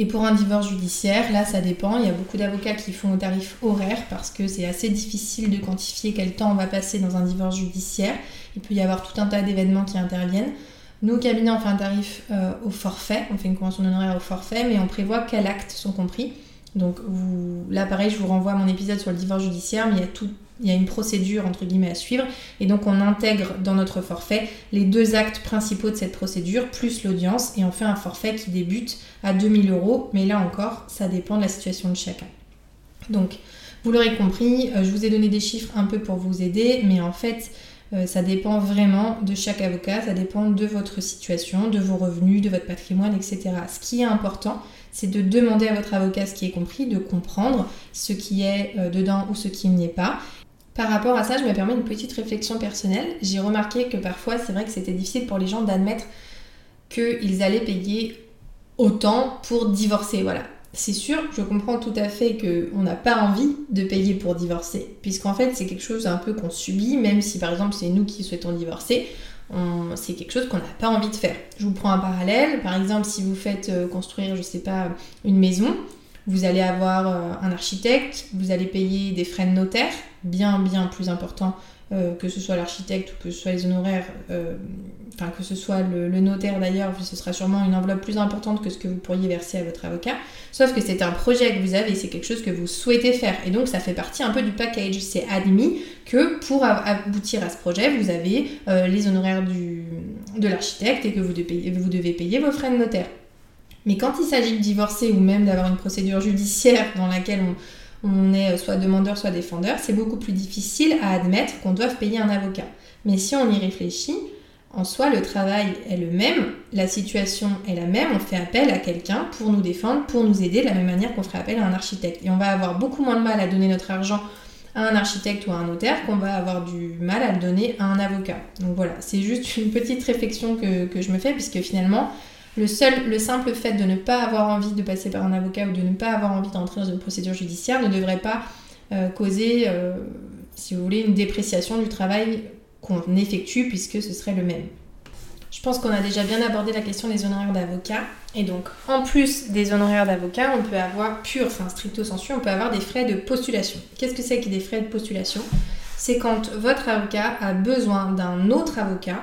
Et 0.00 0.06
pour 0.06 0.24
un 0.24 0.32
divorce 0.32 0.70
judiciaire, 0.70 1.30
là 1.30 1.44
ça 1.44 1.60
dépend. 1.60 1.98
Il 1.98 2.06
y 2.06 2.08
a 2.08 2.12
beaucoup 2.12 2.38
d'avocats 2.38 2.72
qui 2.72 2.90
font 2.90 3.12
au 3.12 3.16
tarif 3.18 3.56
horaire 3.60 3.98
parce 4.08 4.30
que 4.30 4.48
c'est 4.48 4.64
assez 4.64 4.88
difficile 4.88 5.50
de 5.50 5.62
quantifier 5.62 6.14
quel 6.14 6.32
temps 6.32 6.50
on 6.52 6.54
va 6.54 6.66
passer 6.66 7.00
dans 7.00 7.18
un 7.18 7.20
divorce 7.20 7.58
judiciaire. 7.58 8.14
Il 8.56 8.62
peut 8.62 8.72
y 8.72 8.80
avoir 8.80 9.02
tout 9.02 9.20
un 9.20 9.26
tas 9.26 9.42
d'événements 9.42 9.84
qui 9.84 9.98
interviennent. 9.98 10.52
Nous, 11.02 11.16
au 11.16 11.18
cabinet, 11.18 11.50
on 11.50 11.60
fait 11.60 11.68
un 11.68 11.76
tarif 11.76 12.22
euh, 12.30 12.52
au 12.64 12.70
forfait, 12.70 13.24
on 13.30 13.36
fait 13.36 13.48
une 13.48 13.56
convention 13.56 13.82
d'honoraire 13.82 14.16
au 14.16 14.20
forfait, 14.20 14.64
mais 14.64 14.78
on 14.78 14.86
prévoit 14.86 15.18
quels 15.18 15.46
actes 15.46 15.72
sont 15.72 15.92
compris. 15.92 16.32
Donc 16.74 16.98
là, 17.68 17.86
pareil, 17.86 18.10
je 18.10 18.16
vous 18.16 18.26
renvoie 18.26 18.52
à 18.52 18.56
mon 18.56 18.68
épisode 18.68 18.98
sur 18.98 19.10
le 19.10 19.16
divorce 19.16 19.42
judiciaire, 19.42 19.88
mais 19.88 19.96
il 19.96 20.00
y 20.00 20.04
a 20.04 20.08
tout 20.08 20.28
il 20.60 20.68
y 20.68 20.70
a 20.70 20.74
une 20.74 20.84
procédure 20.84 21.46
entre 21.46 21.64
guillemets 21.64 21.90
à 21.90 21.94
suivre 21.94 22.24
et 22.60 22.66
donc 22.66 22.86
on 22.86 23.00
intègre 23.00 23.54
dans 23.64 23.74
notre 23.74 24.00
forfait 24.02 24.48
les 24.72 24.84
deux 24.84 25.14
actes 25.14 25.40
principaux 25.40 25.90
de 25.90 25.96
cette 25.96 26.12
procédure 26.12 26.70
plus 26.70 27.04
l'audience 27.04 27.56
et 27.56 27.64
on 27.64 27.72
fait 27.72 27.84
un 27.84 27.96
forfait 27.96 28.34
qui 28.34 28.50
débute 28.50 28.98
à 29.22 29.32
2000 29.32 29.70
euros 29.70 30.10
mais 30.12 30.26
là 30.26 30.38
encore 30.38 30.84
ça 30.88 31.08
dépend 31.08 31.36
de 31.36 31.42
la 31.42 31.48
situation 31.48 31.88
de 31.88 31.96
chacun. 31.96 32.26
Donc 33.08 33.38
vous 33.82 33.92
l'aurez 33.92 34.16
compris, 34.16 34.70
euh, 34.76 34.84
je 34.84 34.90
vous 34.90 35.04
ai 35.04 35.10
donné 35.10 35.28
des 35.28 35.40
chiffres 35.40 35.72
un 35.76 35.84
peu 35.84 35.98
pour 35.98 36.16
vous 36.16 36.42
aider 36.42 36.82
mais 36.84 37.00
en 37.00 37.12
fait 37.12 37.50
euh, 37.92 38.06
ça 38.06 38.22
dépend 38.22 38.60
vraiment 38.60 39.18
de 39.22 39.34
chaque 39.34 39.60
avocat, 39.60 40.02
ça 40.02 40.12
dépend 40.12 40.50
de 40.50 40.66
votre 40.66 41.02
situation, 41.02 41.70
de 41.70 41.80
vos 41.80 41.96
revenus, 41.96 42.40
de 42.40 42.48
votre 42.48 42.66
patrimoine, 42.66 43.16
etc. 43.16 43.50
Ce 43.68 43.80
qui 43.80 44.02
est 44.02 44.04
important, 44.04 44.62
c'est 44.92 45.10
de 45.10 45.22
demander 45.22 45.68
à 45.68 45.74
votre 45.74 45.94
avocat 45.94 46.26
ce 46.26 46.34
qui 46.34 46.46
est 46.46 46.50
compris, 46.50 46.86
de 46.86 46.98
comprendre 46.98 47.68
ce 47.92 48.12
qui 48.12 48.42
est 48.42 48.74
euh, 48.78 48.90
dedans 48.90 49.26
ou 49.30 49.34
ce 49.34 49.48
qui 49.48 49.68
n'y 49.68 49.84
est 49.84 49.88
pas, 49.88 50.18
par 50.74 50.88
rapport 50.88 51.16
à 51.16 51.24
ça, 51.24 51.36
je 51.36 51.44
me 51.44 51.52
permets 51.52 51.74
une 51.74 51.84
petite 51.84 52.12
réflexion 52.12 52.58
personnelle. 52.58 53.06
J'ai 53.22 53.40
remarqué 53.40 53.88
que 53.88 53.96
parfois, 53.96 54.38
c'est 54.38 54.52
vrai 54.52 54.64
que 54.64 54.70
c'était 54.70 54.92
difficile 54.92 55.26
pour 55.26 55.38
les 55.38 55.46
gens 55.46 55.62
d'admettre 55.62 56.04
qu'ils 56.88 57.42
allaient 57.42 57.60
payer 57.60 58.26
autant 58.78 59.40
pour 59.46 59.68
divorcer. 59.68 60.22
Voilà. 60.22 60.44
C'est 60.72 60.92
sûr, 60.92 61.18
je 61.36 61.42
comprends 61.42 61.78
tout 61.78 61.92
à 61.96 62.08
fait 62.08 62.36
qu'on 62.36 62.82
n'a 62.82 62.94
pas 62.94 63.22
envie 63.22 63.56
de 63.70 63.82
payer 63.82 64.14
pour 64.14 64.36
divorcer, 64.36 64.96
puisqu'en 65.02 65.34
fait, 65.34 65.52
c'est 65.54 65.66
quelque 65.66 65.82
chose 65.82 66.06
un 66.06 66.16
peu 66.16 66.32
qu'on 66.32 66.50
subit, 66.50 66.96
même 66.96 67.22
si 67.22 67.40
par 67.40 67.50
exemple 67.50 67.74
c'est 67.74 67.88
nous 67.88 68.04
qui 68.04 68.22
souhaitons 68.22 68.52
divorcer, 68.52 69.08
c'est 69.96 70.14
quelque 70.14 70.32
chose 70.32 70.48
qu'on 70.48 70.58
n'a 70.58 70.62
pas 70.78 70.88
envie 70.88 71.08
de 71.08 71.16
faire. 71.16 71.34
Je 71.58 71.64
vous 71.64 71.72
prends 71.72 71.90
un 71.90 71.98
parallèle. 71.98 72.62
Par 72.62 72.76
exemple, 72.80 73.04
si 73.06 73.22
vous 73.22 73.34
faites 73.34 73.68
euh, 73.68 73.88
construire, 73.88 74.36
je 74.36 74.42
sais 74.42 74.60
pas, 74.60 74.88
une 75.24 75.38
maison, 75.38 75.76
vous 76.26 76.44
allez 76.44 76.60
avoir 76.60 77.08
euh, 77.08 77.32
un 77.42 77.50
architecte, 77.50 78.26
vous 78.34 78.50
allez 78.50 78.66
payer 78.66 79.12
des 79.12 79.24
frais 79.24 79.46
de 79.46 79.52
notaire, 79.52 79.92
bien 80.22 80.58
bien 80.58 80.86
plus 80.86 81.08
importants 81.08 81.56
euh, 81.92 82.14
que 82.14 82.28
ce 82.28 82.38
soit 82.38 82.54
l'architecte 82.54 83.12
ou 83.12 83.24
que 83.24 83.32
ce 83.32 83.40
soit 83.40 83.50
les 83.50 83.66
honoraires, 83.66 84.06
euh, 84.30 84.54
enfin 85.12 85.32
que 85.36 85.42
ce 85.42 85.56
soit 85.56 85.80
le, 85.82 86.08
notaire 86.20 86.60
d'ailleurs, 86.60 86.92
ce 87.02 87.16
sera 87.16 87.32
sûrement 87.32 87.64
une 87.64 87.74
enveloppe 87.74 88.00
plus 88.00 88.16
importante 88.16 88.62
que 88.62 88.70
ce 88.70 88.78
que 88.78 88.86
vous 88.86 88.94
pourriez 88.94 89.26
verser 89.26 89.58
à 89.58 89.64
votre 89.64 89.84
avocat. 89.84 90.14
Sauf 90.52 90.72
que 90.72 90.80
c'est 90.80 91.02
un 91.02 91.10
projet 91.10 91.52
que 91.56 91.60
vous 91.60 91.74
avez, 91.74 91.96
c'est 91.96 92.06
quelque 92.06 92.26
chose 92.26 92.42
que 92.42 92.50
vous 92.50 92.68
souhaitez 92.68 93.12
faire. 93.12 93.34
Et 93.44 93.50
donc 93.50 93.66
ça 93.66 93.80
fait 93.80 93.92
partie 93.92 94.22
un 94.22 94.30
peu 94.30 94.40
du 94.40 94.52
package. 94.52 95.00
C'est 95.00 95.26
admis 95.28 95.80
que 96.04 96.38
pour 96.46 96.64
aboutir 96.64 97.42
à 97.42 97.50
ce 97.50 97.56
projet, 97.56 97.96
vous 97.98 98.08
avez 98.08 98.46
euh, 98.68 98.86
les 98.86 99.08
honoraires 99.08 99.42
de 99.42 100.48
l'architecte 100.48 101.04
et 101.06 101.12
que 101.12 101.18
vous 101.18 101.32
devez, 101.32 101.72
vous 101.76 101.88
devez 101.88 102.12
payer 102.12 102.38
vos 102.38 102.52
frais 102.52 102.70
de 102.70 102.76
notaire. 102.76 103.06
Mais 103.84 103.96
quand 103.96 104.12
il 104.20 104.26
s'agit 104.26 104.58
de 104.58 104.62
divorcer 104.62 105.10
ou 105.10 105.18
même 105.18 105.44
d'avoir 105.44 105.66
une 105.68 105.76
procédure 105.76 106.20
judiciaire 106.20 106.86
dans 106.96 107.08
laquelle 107.08 107.40
on, 107.40 107.56
on 108.02 108.32
est 108.32 108.56
soit 108.56 108.76
demandeur, 108.76 109.18
soit 109.18 109.30
défendeur, 109.30 109.78
c'est 109.78 109.92
beaucoup 109.92 110.16
plus 110.16 110.32
difficile 110.32 110.96
à 111.02 111.12
admettre 111.12 111.60
qu'on 111.60 111.72
doive 111.72 111.96
payer 111.96 112.18
un 112.18 112.28
avocat. 112.28 112.66
Mais 113.04 113.18
si 113.18 113.36
on 113.36 113.50
y 113.50 113.58
réfléchit, 113.58 114.16
en 114.72 114.84
soi, 114.84 115.10
le 115.10 115.20
travail 115.20 115.66
est 115.88 115.96
le 115.96 116.06
même, 116.06 116.52
la 116.72 116.86
situation 116.86 117.50
est 117.68 117.74
la 117.74 117.86
même, 117.86 118.08
on 118.14 118.20
fait 118.20 118.36
appel 118.36 118.70
à 118.70 118.78
quelqu'un 118.78 119.26
pour 119.36 119.50
nous 119.50 119.60
défendre, 119.60 120.06
pour 120.06 120.22
nous 120.22 120.42
aider, 120.42 120.60
de 120.60 120.66
la 120.66 120.74
même 120.74 120.86
manière 120.86 121.14
qu'on 121.14 121.24
ferait 121.24 121.38
appel 121.38 121.58
à 121.58 121.66
un 121.66 121.72
architecte. 121.72 122.24
Et 122.24 122.30
on 122.30 122.36
va 122.36 122.52
avoir 122.52 122.78
beaucoup 122.78 123.02
moins 123.02 123.16
de 123.16 123.22
mal 123.22 123.40
à 123.40 123.48
donner 123.48 123.66
notre 123.66 123.90
argent 123.90 124.20
à 124.76 124.88
un 124.88 124.94
architecte 124.94 125.48
ou 125.48 125.50
à 125.50 125.56
un 125.56 125.66
notaire 125.66 126.06
qu'on 126.06 126.16
va 126.16 126.34
avoir 126.34 126.64
du 126.64 126.94
mal 127.00 127.20
à 127.22 127.32
le 127.32 127.40
donner 127.40 127.74
à 127.80 127.86
un 127.86 127.98
avocat. 127.98 128.36
Donc 128.60 128.76
voilà, 128.76 128.92
c'est 129.00 129.20
juste 129.20 129.56
une 129.56 129.70
petite 129.70 130.04
réflexion 130.04 130.54
que, 130.54 130.86
que 130.86 131.02
je 131.02 131.10
me 131.10 131.18
fais, 131.18 131.32
puisque 131.32 131.60
finalement, 131.62 132.12
le, 132.56 132.66
simple 132.66 133.54
fait 133.54 133.72
de 133.72 133.84
ne 133.84 133.96
pas 133.96 134.22
avoir 134.22 134.48
envie 134.48 134.72
de 134.72 134.82
passer 134.82 135.10
par 135.10 135.24
un 135.24 135.32
avocat 135.32 135.66
ou 135.66 135.72
de 135.72 135.82
ne 135.82 135.94
pas 135.94 136.12
avoir 136.12 136.32
envie 136.32 136.50
d'entrer 136.50 136.80
dans 136.80 136.88
une 136.88 136.98
procédure 136.98 137.34
judiciaire 137.34 137.80
ne 137.82 137.88
devrait 137.88 138.18
pas 138.18 138.42
euh, 138.92 139.08
causer, 139.08 139.64
euh, 139.68 139.94
si 140.56 140.74
vous 140.74 140.82
voulez, 140.82 141.00
une 141.00 141.14
dépréciation 141.14 141.78
du 141.78 141.88
travail 141.88 142.42
qu'on 142.80 143.16
effectue 143.16 143.68
puisque 143.68 144.02
ce 144.02 144.12
serait 144.12 144.34
le 144.34 144.42
même. 144.42 144.64
Je 145.50 145.60
pense 145.62 145.78
qu'on 145.78 145.90
a 145.90 146.00
déjà 146.00 146.22
bien 146.22 146.40
abordé 146.42 146.72
la 146.72 146.80
question 146.80 147.08
des 147.08 147.24
honoraires 147.24 147.52
d'avocat. 147.52 148.00
Et 148.34 148.44
donc, 148.44 148.68
en 148.88 149.02
plus 149.02 149.50
des 149.50 149.72
honoraires 149.72 150.06
d'avocat, 150.06 150.52
on 150.56 150.62
peut 150.62 150.76
avoir, 150.76 151.22
pur, 151.22 151.46
enfin 151.46 151.68
stricto 151.68 152.04
sensu, 152.04 152.32
on 152.32 152.40
peut 152.40 152.50
avoir 152.50 152.70
des 152.70 152.80
frais 152.80 153.04
de 153.04 153.14
postulation. 153.14 153.80
Qu'est-ce 153.98 154.14
que 154.14 154.22
c'est 154.22 154.40
que 154.40 154.48
des 154.48 154.60
frais 154.60 154.80
de 154.80 154.86
postulation? 154.86 155.42
C'est 155.96 156.18
quand 156.18 156.50
votre 156.52 156.88
avocat 156.88 157.36
a 157.40 157.52
besoin 157.52 158.12
d'un 158.12 158.50
autre 158.50 158.78
avocat 158.78 159.20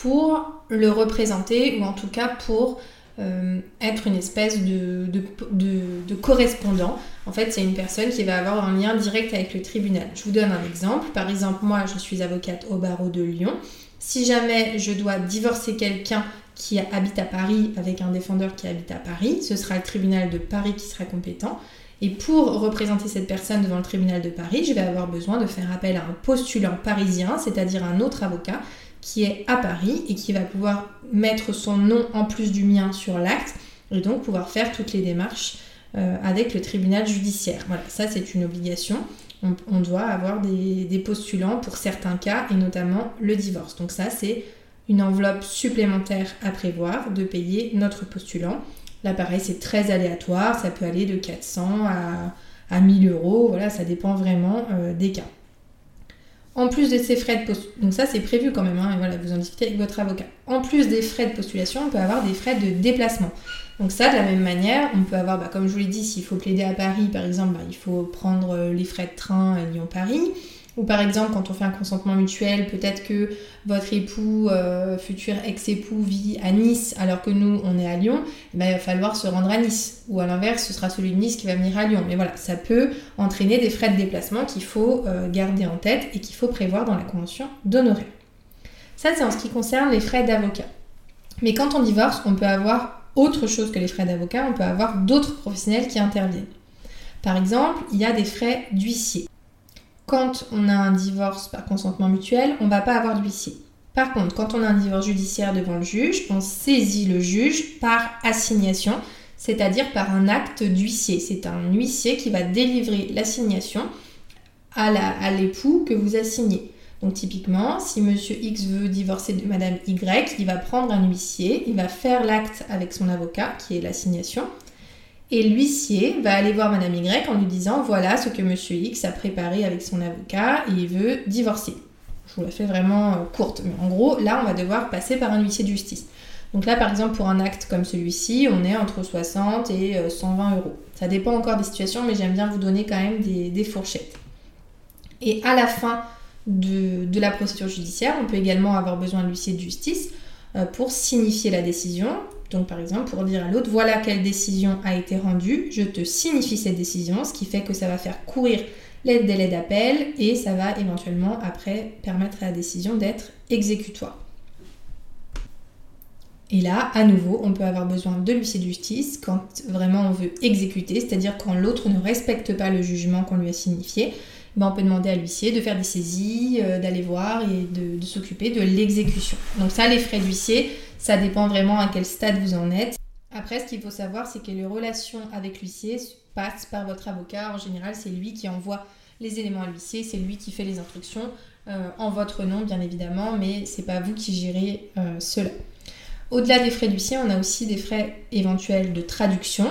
pour 0.00 0.62
le 0.68 0.90
représenter 0.90 1.78
ou 1.78 1.84
en 1.84 1.92
tout 1.92 2.08
cas 2.08 2.28
pour 2.46 2.80
euh, 3.20 3.60
être 3.80 4.08
une 4.08 4.16
espèce 4.16 4.64
de, 4.64 5.06
de, 5.06 6.14
correspondant. 6.16 6.98
En 7.26 7.32
fait, 7.32 7.52
c'est 7.52 7.62
une 7.62 7.74
personne 7.74 8.10
qui 8.10 8.24
va 8.24 8.38
avoir 8.38 8.68
un 8.68 8.76
lien 8.76 8.96
direct 8.96 9.32
avec 9.32 9.54
le 9.54 9.62
tribunal. 9.62 10.08
Je 10.14 10.24
vous 10.24 10.32
donne 10.32 10.50
un 10.50 10.64
exemple. 10.68 11.06
Par 11.14 11.30
exemple, 11.30 11.60
moi, 11.62 11.84
je 11.92 11.98
suis 11.98 12.22
avocate 12.22 12.66
au 12.70 12.76
barreau 12.76 13.08
de 13.08 13.22
Lyon. 13.22 13.52
Si 14.00 14.24
jamais 14.24 14.78
je 14.78 14.92
dois 14.92 15.18
divorcer 15.18 15.76
quelqu'un 15.76 16.24
qui 16.56 16.78
habite 16.78 17.18
à 17.18 17.24
Paris 17.24 17.72
avec 17.76 18.00
un 18.00 18.10
défendeur 18.10 18.54
qui 18.56 18.66
habite 18.66 18.90
à 18.90 18.96
Paris, 18.96 19.42
ce 19.42 19.56
sera 19.56 19.76
le 19.76 19.82
tribunal 19.82 20.30
de 20.30 20.38
Paris 20.38 20.74
qui 20.74 20.86
sera 20.86 21.04
compétent. 21.04 21.60
Et 22.00 22.10
pour 22.10 22.60
représenter 22.60 23.08
cette 23.08 23.28
personne 23.28 23.62
devant 23.62 23.76
le 23.76 23.82
tribunal 23.82 24.20
de 24.22 24.28
Paris, 24.28 24.64
je 24.64 24.72
vais 24.72 24.80
avoir 24.80 25.06
besoin 25.06 25.38
de 25.38 25.46
faire 25.46 25.70
appel 25.72 25.96
à 25.96 26.00
un 26.00 26.14
postulant 26.22 26.76
parisien, 26.82 27.38
c'est-à-dire 27.38 27.84
un 27.84 28.00
autre 28.00 28.24
avocat 28.24 28.60
qui 29.04 29.24
est 29.24 29.44
à 29.48 29.56
Paris 29.58 30.02
et 30.08 30.14
qui 30.14 30.32
va 30.32 30.40
pouvoir 30.40 30.88
mettre 31.12 31.52
son 31.52 31.76
nom 31.76 32.06
en 32.14 32.24
plus 32.24 32.50
du 32.50 32.64
mien 32.64 32.90
sur 32.92 33.18
l'acte 33.18 33.54
et 33.90 34.00
donc 34.00 34.22
pouvoir 34.22 34.48
faire 34.48 34.72
toutes 34.72 34.94
les 34.94 35.02
démarches 35.02 35.58
euh, 35.94 36.16
avec 36.24 36.54
le 36.54 36.62
tribunal 36.62 37.06
judiciaire. 37.06 37.64
Voilà, 37.68 37.82
ça 37.88 38.08
c'est 38.08 38.34
une 38.34 38.44
obligation. 38.44 38.96
On, 39.70 39.80
doit 39.80 40.06
avoir 40.06 40.40
des, 40.40 41.02
postulants 41.04 41.58
pour 41.58 41.76
certains 41.76 42.16
cas 42.16 42.46
et 42.50 42.54
notamment 42.54 43.12
le 43.20 43.36
divorce. 43.36 43.76
Donc 43.76 43.92
ça 43.92 44.08
c'est 44.08 44.42
une 44.88 45.02
enveloppe 45.02 45.44
supplémentaire 45.44 46.28
à 46.42 46.50
prévoir 46.50 47.10
de 47.10 47.24
payer 47.24 47.72
notre 47.74 48.06
postulant. 48.06 48.62
Là 49.04 49.12
pareil 49.12 49.40
c'est 49.42 49.60
très 49.60 49.90
aléatoire, 49.90 50.58
ça 50.58 50.70
peut 50.70 50.86
aller 50.86 51.04
de 51.04 51.16
400 51.16 51.84
à, 51.84 52.34
à 52.70 52.80
1000 52.80 53.10
euros, 53.10 53.48
voilà 53.50 53.68
ça 53.68 53.84
dépend 53.84 54.14
vraiment 54.14 54.66
euh, 54.72 54.94
des 54.94 55.12
cas. 55.12 55.28
En 56.56 56.68
plus 56.68 56.90
de 56.90 56.98
ces 56.98 57.16
frais 57.16 57.38
de 57.38 57.46
postulation, 57.46 57.82
donc 57.82 57.92
ça 57.92 58.06
c'est 58.06 58.20
prévu 58.20 58.52
quand 58.52 58.62
même, 58.62 58.78
hein, 58.78 58.92
et 58.94 58.98
voilà, 58.98 59.16
vous 59.16 59.32
en 59.32 59.38
discutez 59.38 59.66
avec 59.66 59.78
votre 59.78 59.98
avocat. 59.98 60.26
En 60.46 60.60
plus 60.60 60.86
des 60.88 61.02
frais 61.02 61.26
de 61.26 61.34
postulation, 61.34 61.82
on 61.86 61.90
peut 61.90 61.98
avoir 61.98 62.22
des 62.22 62.34
frais 62.34 62.54
de 62.54 62.70
déplacement. 62.70 63.32
Donc 63.80 63.90
ça, 63.90 64.08
de 64.08 64.14
la 64.14 64.22
même 64.22 64.42
manière, 64.42 64.90
on 64.94 65.02
peut 65.02 65.16
avoir, 65.16 65.38
bah, 65.38 65.50
comme 65.52 65.66
je 65.66 65.72
vous 65.72 65.78
l'ai 65.78 65.86
dit, 65.86 66.04
s'il 66.04 66.24
faut 66.24 66.36
plaider 66.36 66.62
à 66.62 66.74
Paris, 66.74 67.08
par 67.12 67.24
exemple, 67.24 67.54
bah, 67.54 67.64
il 67.68 67.74
faut 67.74 68.04
prendre 68.04 68.52
euh, 68.52 68.72
les 68.72 68.84
frais 68.84 69.10
de 69.12 69.16
train 69.16 69.54
à 69.54 69.64
Lyon-Paris. 69.64 70.30
Ou 70.76 70.82
par 70.82 71.00
exemple, 71.00 71.32
quand 71.32 71.50
on 71.50 71.54
fait 71.54 71.64
un 71.64 71.70
consentement 71.70 72.14
mutuel, 72.14 72.66
peut-être 72.66 73.04
que 73.04 73.30
votre 73.64 73.92
époux, 73.92 74.48
euh, 74.48 74.98
futur 74.98 75.36
ex-époux, 75.44 76.02
vit 76.02 76.38
à 76.42 76.50
Nice 76.50 76.94
alors 76.98 77.22
que 77.22 77.30
nous, 77.30 77.60
on 77.64 77.78
est 77.78 77.86
à 77.86 77.96
Lyon, 77.96 78.22
eh 78.54 78.58
ben, 78.58 78.66
il 78.66 78.72
va 78.72 78.78
falloir 78.78 79.14
se 79.14 79.28
rendre 79.28 79.48
à 79.50 79.58
Nice. 79.58 80.02
Ou 80.08 80.20
à 80.20 80.26
l'inverse, 80.26 80.64
ce 80.64 80.72
sera 80.72 80.90
celui 80.90 81.12
de 81.12 81.16
Nice 81.16 81.36
qui 81.36 81.46
va 81.46 81.54
venir 81.54 81.78
à 81.78 81.84
Lyon. 81.84 82.02
Mais 82.08 82.16
voilà, 82.16 82.36
ça 82.36 82.56
peut 82.56 82.90
entraîner 83.18 83.58
des 83.58 83.70
frais 83.70 83.90
de 83.90 83.96
déplacement 83.96 84.44
qu'il 84.44 84.64
faut 84.64 85.04
euh, 85.06 85.30
garder 85.30 85.66
en 85.66 85.76
tête 85.76 86.08
et 86.12 86.20
qu'il 86.20 86.34
faut 86.34 86.48
prévoir 86.48 86.84
dans 86.84 86.96
la 86.96 87.04
convention 87.04 87.46
d'honorer. 87.64 88.06
Ça, 88.96 89.10
c'est 89.16 89.22
en 89.22 89.30
ce 89.30 89.36
qui 89.36 89.50
concerne 89.50 89.90
les 89.90 90.00
frais 90.00 90.24
d'avocat. 90.24 90.64
Mais 91.40 91.54
quand 91.54 91.74
on 91.74 91.82
divorce, 91.82 92.20
on 92.26 92.34
peut 92.34 92.46
avoir 92.46 93.02
autre 93.14 93.46
chose 93.46 93.70
que 93.70 93.78
les 93.78 93.88
frais 93.88 94.06
d'avocat, 94.06 94.46
on 94.50 94.54
peut 94.54 94.64
avoir 94.64 94.96
d'autres 94.96 95.36
professionnels 95.36 95.86
qui 95.86 96.00
interviennent. 96.00 96.46
Par 97.22 97.36
exemple, 97.36 97.84
il 97.92 97.98
y 97.98 98.04
a 98.04 98.12
des 98.12 98.24
frais 98.24 98.66
d'huissier 98.72 99.28
quand 100.14 100.44
on 100.52 100.68
a 100.68 100.74
un 100.74 100.92
divorce 100.92 101.48
par 101.48 101.64
consentement 101.64 102.08
mutuel, 102.08 102.54
on 102.60 102.66
ne 102.66 102.70
va 102.70 102.82
pas 102.82 102.94
avoir 102.94 103.20
d'huissier. 103.20 103.56
Par 103.94 104.12
contre, 104.12 104.32
quand 104.36 104.54
on 104.54 104.62
a 104.62 104.68
un 104.68 104.78
divorce 104.78 105.06
judiciaire 105.06 105.52
devant 105.52 105.74
le 105.74 105.82
juge, 105.82 106.22
on 106.30 106.40
saisit 106.40 107.06
le 107.06 107.18
juge 107.18 107.80
par 107.80 108.12
assignation, 108.22 108.92
c'est-à-dire 109.36 109.90
par 109.92 110.14
un 110.14 110.28
acte 110.28 110.62
d'huissier. 110.62 111.18
C'est 111.18 111.46
un 111.46 111.72
huissier 111.72 112.16
qui 112.16 112.30
va 112.30 112.42
délivrer 112.42 113.10
l'assignation 113.12 113.88
à 114.76 115.32
l'époux 115.32 115.84
que 115.84 115.94
vous 115.94 116.14
assignez. 116.14 116.70
Donc 117.02 117.14
typiquement, 117.14 117.80
si 117.80 118.00
monsieur 118.00 118.36
X 118.40 118.66
veut 118.66 118.88
divorcer 118.88 119.32
de 119.32 119.44
madame 119.48 119.78
Y, 119.84 120.36
il 120.38 120.46
va 120.46 120.58
prendre 120.58 120.92
un 120.92 121.08
huissier, 121.08 121.64
il 121.66 121.74
va 121.74 121.88
faire 121.88 122.24
l'acte 122.24 122.64
avec 122.68 122.92
son 122.92 123.08
avocat, 123.08 123.54
qui 123.58 123.78
est 123.78 123.80
l'assignation, 123.80 124.44
et 125.30 125.48
l'huissier 125.48 126.16
va 126.22 126.34
aller 126.34 126.52
voir 126.52 126.70
Madame 126.70 126.94
Y 126.94 127.28
en 127.28 127.34
lui 127.34 127.46
disant 127.46 127.82
voilà 127.82 128.16
ce 128.16 128.28
que 128.28 128.42
Monsieur 128.42 128.76
X 128.76 129.04
a 129.04 129.12
préparé 129.12 129.64
avec 129.64 129.82
son 129.82 130.00
avocat 130.00 130.64
et 130.68 130.72
il 130.72 130.88
veut 130.88 131.20
divorcer. 131.26 131.74
Je 132.28 132.34
vous 132.36 132.42
la 132.42 132.50
fais 132.50 132.64
vraiment 132.64 133.12
euh, 133.12 133.16
courte, 133.34 133.62
mais 133.64 133.72
en 133.82 133.88
gros, 133.88 134.18
là, 134.18 134.40
on 134.42 134.46
va 134.46 134.54
devoir 134.54 134.90
passer 134.90 135.16
par 135.16 135.32
un 135.32 135.42
huissier 135.42 135.64
de 135.64 135.68
justice. 135.68 136.06
Donc 136.52 136.66
là, 136.66 136.76
par 136.76 136.90
exemple, 136.90 137.16
pour 137.16 137.28
un 137.28 137.40
acte 137.40 137.66
comme 137.68 137.84
celui-ci, 137.84 138.48
on 138.50 138.64
est 138.64 138.76
entre 138.76 139.02
60 139.02 139.70
et 139.70 140.08
120 140.08 140.52
euh, 140.52 140.56
euros. 140.56 140.76
Ça 140.94 141.08
dépend 141.08 141.34
encore 141.36 141.56
des 141.56 141.64
situations, 141.64 142.02
mais 142.04 142.14
j'aime 142.14 142.32
bien 142.32 142.46
vous 142.46 142.58
donner 142.58 142.86
quand 142.86 142.96
même 142.96 143.20
des, 143.20 143.64
fourchettes. 143.64 144.14
Et 145.20 145.42
à 145.44 145.54
la 145.54 145.66
fin 145.66 146.02
de, 146.46 147.04
de, 147.06 147.20
la 147.20 147.30
procédure 147.30 147.68
judiciaire, 147.68 148.14
on 148.22 148.26
peut 148.26 148.36
également 148.36 148.76
avoir 148.76 148.96
besoin 148.96 149.22
de 149.22 149.28
l'huissier 149.28 149.54
de 149.54 149.60
justice 149.60 150.10
euh, 150.54 150.64
pour 150.64 150.92
signifier 150.92 151.50
la 151.50 151.62
décision 151.62 152.08
donc 152.50 152.66
par 152.66 152.78
exemple 152.78 153.10
pour 153.10 153.24
dire 153.24 153.44
à 153.44 153.50
l'autre 153.50 153.70
voilà 153.70 153.98
quelle 153.98 154.22
décision 154.22 154.78
a 154.84 154.96
été 154.96 155.16
rendue, 155.16 155.68
je 155.72 155.82
te 155.82 156.04
signifie 156.04 156.56
cette 156.56 156.76
décision, 156.76 157.24
ce 157.24 157.32
qui 157.32 157.44
fait 157.44 157.62
que 157.62 157.72
ça 157.72 157.88
va 157.88 157.98
faire 157.98 158.24
courir 158.24 158.60
les 159.04 159.22
délais 159.22 159.48
d'appel 159.48 160.14
et 160.18 160.34
ça 160.34 160.54
va 160.54 160.78
éventuellement 160.78 161.38
après 161.42 161.92
permettre 162.02 162.38
à 162.42 162.46
la 162.46 162.52
décision 162.52 162.96
d'être 162.96 163.32
exécutoire. 163.50 164.18
Et 166.50 166.60
là, 166.60 166.90
à 166.94 167.04
nouveau, 167.04 167.40
on 167.42 167.52
peut 167.52 167.64
avoir 167.64 167.86
besoin 167.86 168.18
de 168.18 168.32
l'huissier 168.32 168.60
de 168.60 168.66
justice 168.66 169.18
quand 169.22 169.40
vraiment 169.68 170.02
on 170.02 170.10
veut 170.12 170.32
exécuter, 170.42 171.00
c'est-à-dire 171.00 171.36
quand 171.36 171.54
l'autre 171.54 171.88
ne 171.88 171.98
respecte 171.98 172.56
pas 172.56 172.70
le 172.70 172.82
jugement 172.82 173.24
qu'on 173.24 173.36
lui 173.36 173.48
a 173.48 173.52
signifié. 173.52 174.12
Ben, 174.56 174.68
on 174.68 174.76
peut 174.76 174.82
demander 174.82 175.10
à 175.10 175.16
l'huissier 175.16 175.50
de 175.50 175.60
faire 175.60 175.76
des 175.76 175.82
saisies, 175.82 176.60
euh, 176.62 176.78
d'aller 176.78 177.02
voir 177.02 177.42
et 177.42 177.66
de, 177.74 177.98
de 177.98 178.04
s'occuper 178.04 178.50
de 178.50 178.60
l'exécution. 178.60 179.36
Donc 179.58 179.72
ça, 179.72 179.88
les 179.88 179.98
frais 179.98 180.20
d'huissier, 180.20 180.70
ça 181.04 181.18
dépend 181.18 181.48
vraiment 181.48 181.78
à 181.78 181.88
quel 181.92 182.06
stade 182.06 182.38
vous 182.38 182.54
en 182.54 182.70
êtes. 182.70 182.96
Après, 183.30 183.60
ce 183.60 183.66
qu'il 183.66 183.82
faut 183.82 183.90
savoir, 183.90 184.26
c'est 184.26 184.42
que 184.42 184.50
les 184.50 184.64
relations 184.64 185.20
avec 185.34 185.60
l'huissier 185.60 185.98
passent 186.34 186.64
par 186.64 186.86
votre 186.86 187.08
avocat. 187.08 187.52
En 187.54 187.58
général, 187.58 187.94
c'est 187.94 188.08
lui 188.08 188.32
qui 188.32 188.48
envoie 188.48 188.86
les 189.20 189.38
éléments 189.38 189.60
à 189.60 189.66
l'huissier, 189.66 190.02
c'est 190.02 190.16
lui 190.16 190.38
qui 190.38 190.50
fait 190.50 190.64
les 190.64 190.78
instructions 190.78 191.28
euh, 191.68 191.90
en 191.98 192.08
votre 192.08 192.44
nom, 192.44 192.62
bien 192.62 192.80
évidemment, 192.80 193.36
mais 193.38 193.66
c'est 193.66 193.82
pas 193.82 194.00
vous 194.00 194.14
qui 194.14 194.34
gérez 194.34 194.90
euh, 194.96 195.20
cela. 195.20 195.50
Au-delà 196.30 196.58
des 196.60 196.70
frais 196.70 196.88
d'huissier, 196.88 197.18
on 197.18 197.28
a 197.28 197.38
aussi 197.38 197.66
des 197.66 197.76
frais 197.76 198.22
éventuels 198.32 198.94
de 198.94 199.02
traduction. 199.02 199.66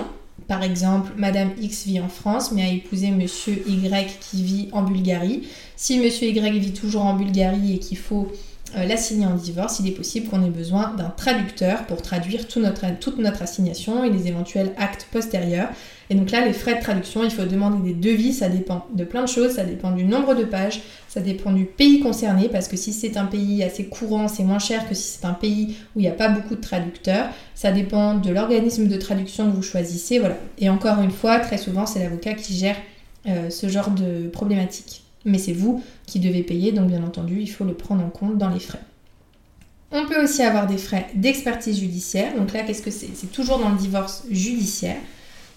Par 0.46 0.62
exemple, 0.62 1.14
Madame 1.16 1.50
X 1.60 1.84
vit 1.84 1.98
en 1.98 2.08
France, 2.08 2.52
mais 2.52 2.62
a 2.62 2.68
épousé 2.68 3.10
Monsieur 3.10 3.68
Y 3.68 4.20
qui 4.20 4.44
vit 4.44 4.68
en 4.70 4.82
Bulgarie. 4.82 5.48
Si 5.74 5.98
Monsieur 5.98 6.28
Y 6.28 6.60
vit 6.60 6.72
toujours 6.72 7.06
en 7.06 7.14
Bulgarie 7.14 7.74
et 7.74 7.78
qu'il 7.80 7.98
faut 7.98 8.30
l'assigner 8.76 9.26
en 9.26 9.34
divorce, 9.34 9.78
il 9.80 9.88
est 9.88 9.92
possible 9.92 10.28
qu'on 10.28 10.44
ait 10.44 10.50
besoin 10.50 10.94
d'un 10.94 11.10
traducteur 11.10 11.86
pour 11.86 12.02
traduire 12.02 12.48
toute 12.48 13.18
notre 13.18 13.42
assignation 13.42 14.04
et 14.04 14.10
les 14.10 14.28
éventuels 14.28 14.72
actes 14.76 15.06
postérieurs. 15.12 15.68
Et 16.10 16.14
donc 16.14 16.30
là, 16.30 16.44
les 16.44 16.52
frais 16.52 16.74
de 16.74 16.80
traduction, 16.80 17.24
il 17.24 17.30
faut 17.30 17.44
demander 17.44 17.92
des 17.92 17.94
devis, 17.94 18.32
ça 18.32 18.48
dépend 18.48 18.86
de 18.92 19.04
plein 19.04 19.22
de 19.22 19.28
choses, 19.28 19.52
ça 19.52 19.64
dépend 19.64 19.90
du 19.90 20.04
nombre 20.04 20.34
de 20.34 20.44
pages, 20.44 20.82
ça 21.08 21.20
dépend 21.20 21.52
du 21.52 21.64
pays 21.64 22.00
concerné, 22.00 22.48
parce 22.48 22.68
que 22.68 22.76
si 22.76 22.92
c'est 22.92 23.16
un 23.16 23.24
pays 23.24 23.62
assez 23.62 23.86
courant, 23.86 24.28
c'est 24.28 24.42
moins 24.42 24.58
cher 24.58 24.86
que 24.88 24.94
si 24.94 25.18
c'est 25.18 25.24
un 25.24 25.32
pays 25.32 25.76
où 25.94 26.00
il 26.00 26.02
n'y 26.02 26.08
a 26.08 26.12
pas 26.12 26.28
beaucoup 26.28 26.56
de 26.56 26.60
traducteurs, 26.60 27.28
ça 27.54 27.72
dépend 27.72 28.14
de 28.14 28.30
l'organisme 28.30 28.86
de 28.88 28.96
traduction 28.96 29.50
que 29.50 29.56
vous 29.56 29.62
choisissez, 29.62 30.18
voilà. 30.18 30.36
Et 30.58 30.68
encore 30.68 31.00
une 31.00 31.10
fois, 31.10 31.38
très 31.38 31.58
souvent, 31.58 31.86
c'est 31.86 32.00
l'avocat 32.00 32.34
qui 32.34 32.54
gère 32.54 32.76
euh, 33.26 33.48
ce 33.48 33.68
genre 33.68 33.90
de 33.90 34.28
problématique. 34.28 35.03
Mais 35.24 35.38
c'est 35.38 35.52
vous 35.52 35.82
qui 36.06 36.20
devez 36.20 36.42
payer, 36.42 36.72
donc 36.72 36.88
bien 36.88 37.02
entendu, 37.02 37.40
il 37.40 37.46
faut 37.46 37.64
le 37.64 37.74
prendre 37.74 38.04
en 38.04 38.10
compte 38.10 38.38
dans 38.38 38.50
les 38.50 38.60
frais. 38.60 38.82
On 39.90 40.06
peut 40.06 40.22
aussi 40.22 40.42
avoir 40.42 40.66
des 40.66 40.78
frais 40.78 41.06
d'expertise 41.14 41.78
judiciaire. 41.78 42.36
Donc 42.36 42.52
là, 42.52 42.62
qu'est-ce 42.62 42.82
que 42.82 42.90
c'est? 42.90 43.10
C'est 43.14 43.30
toujours 43.30 43.58
dans 43.58 43.70
le 43.70 43.78
divorce 43.78 44.24
judiciaire 44.30 44.96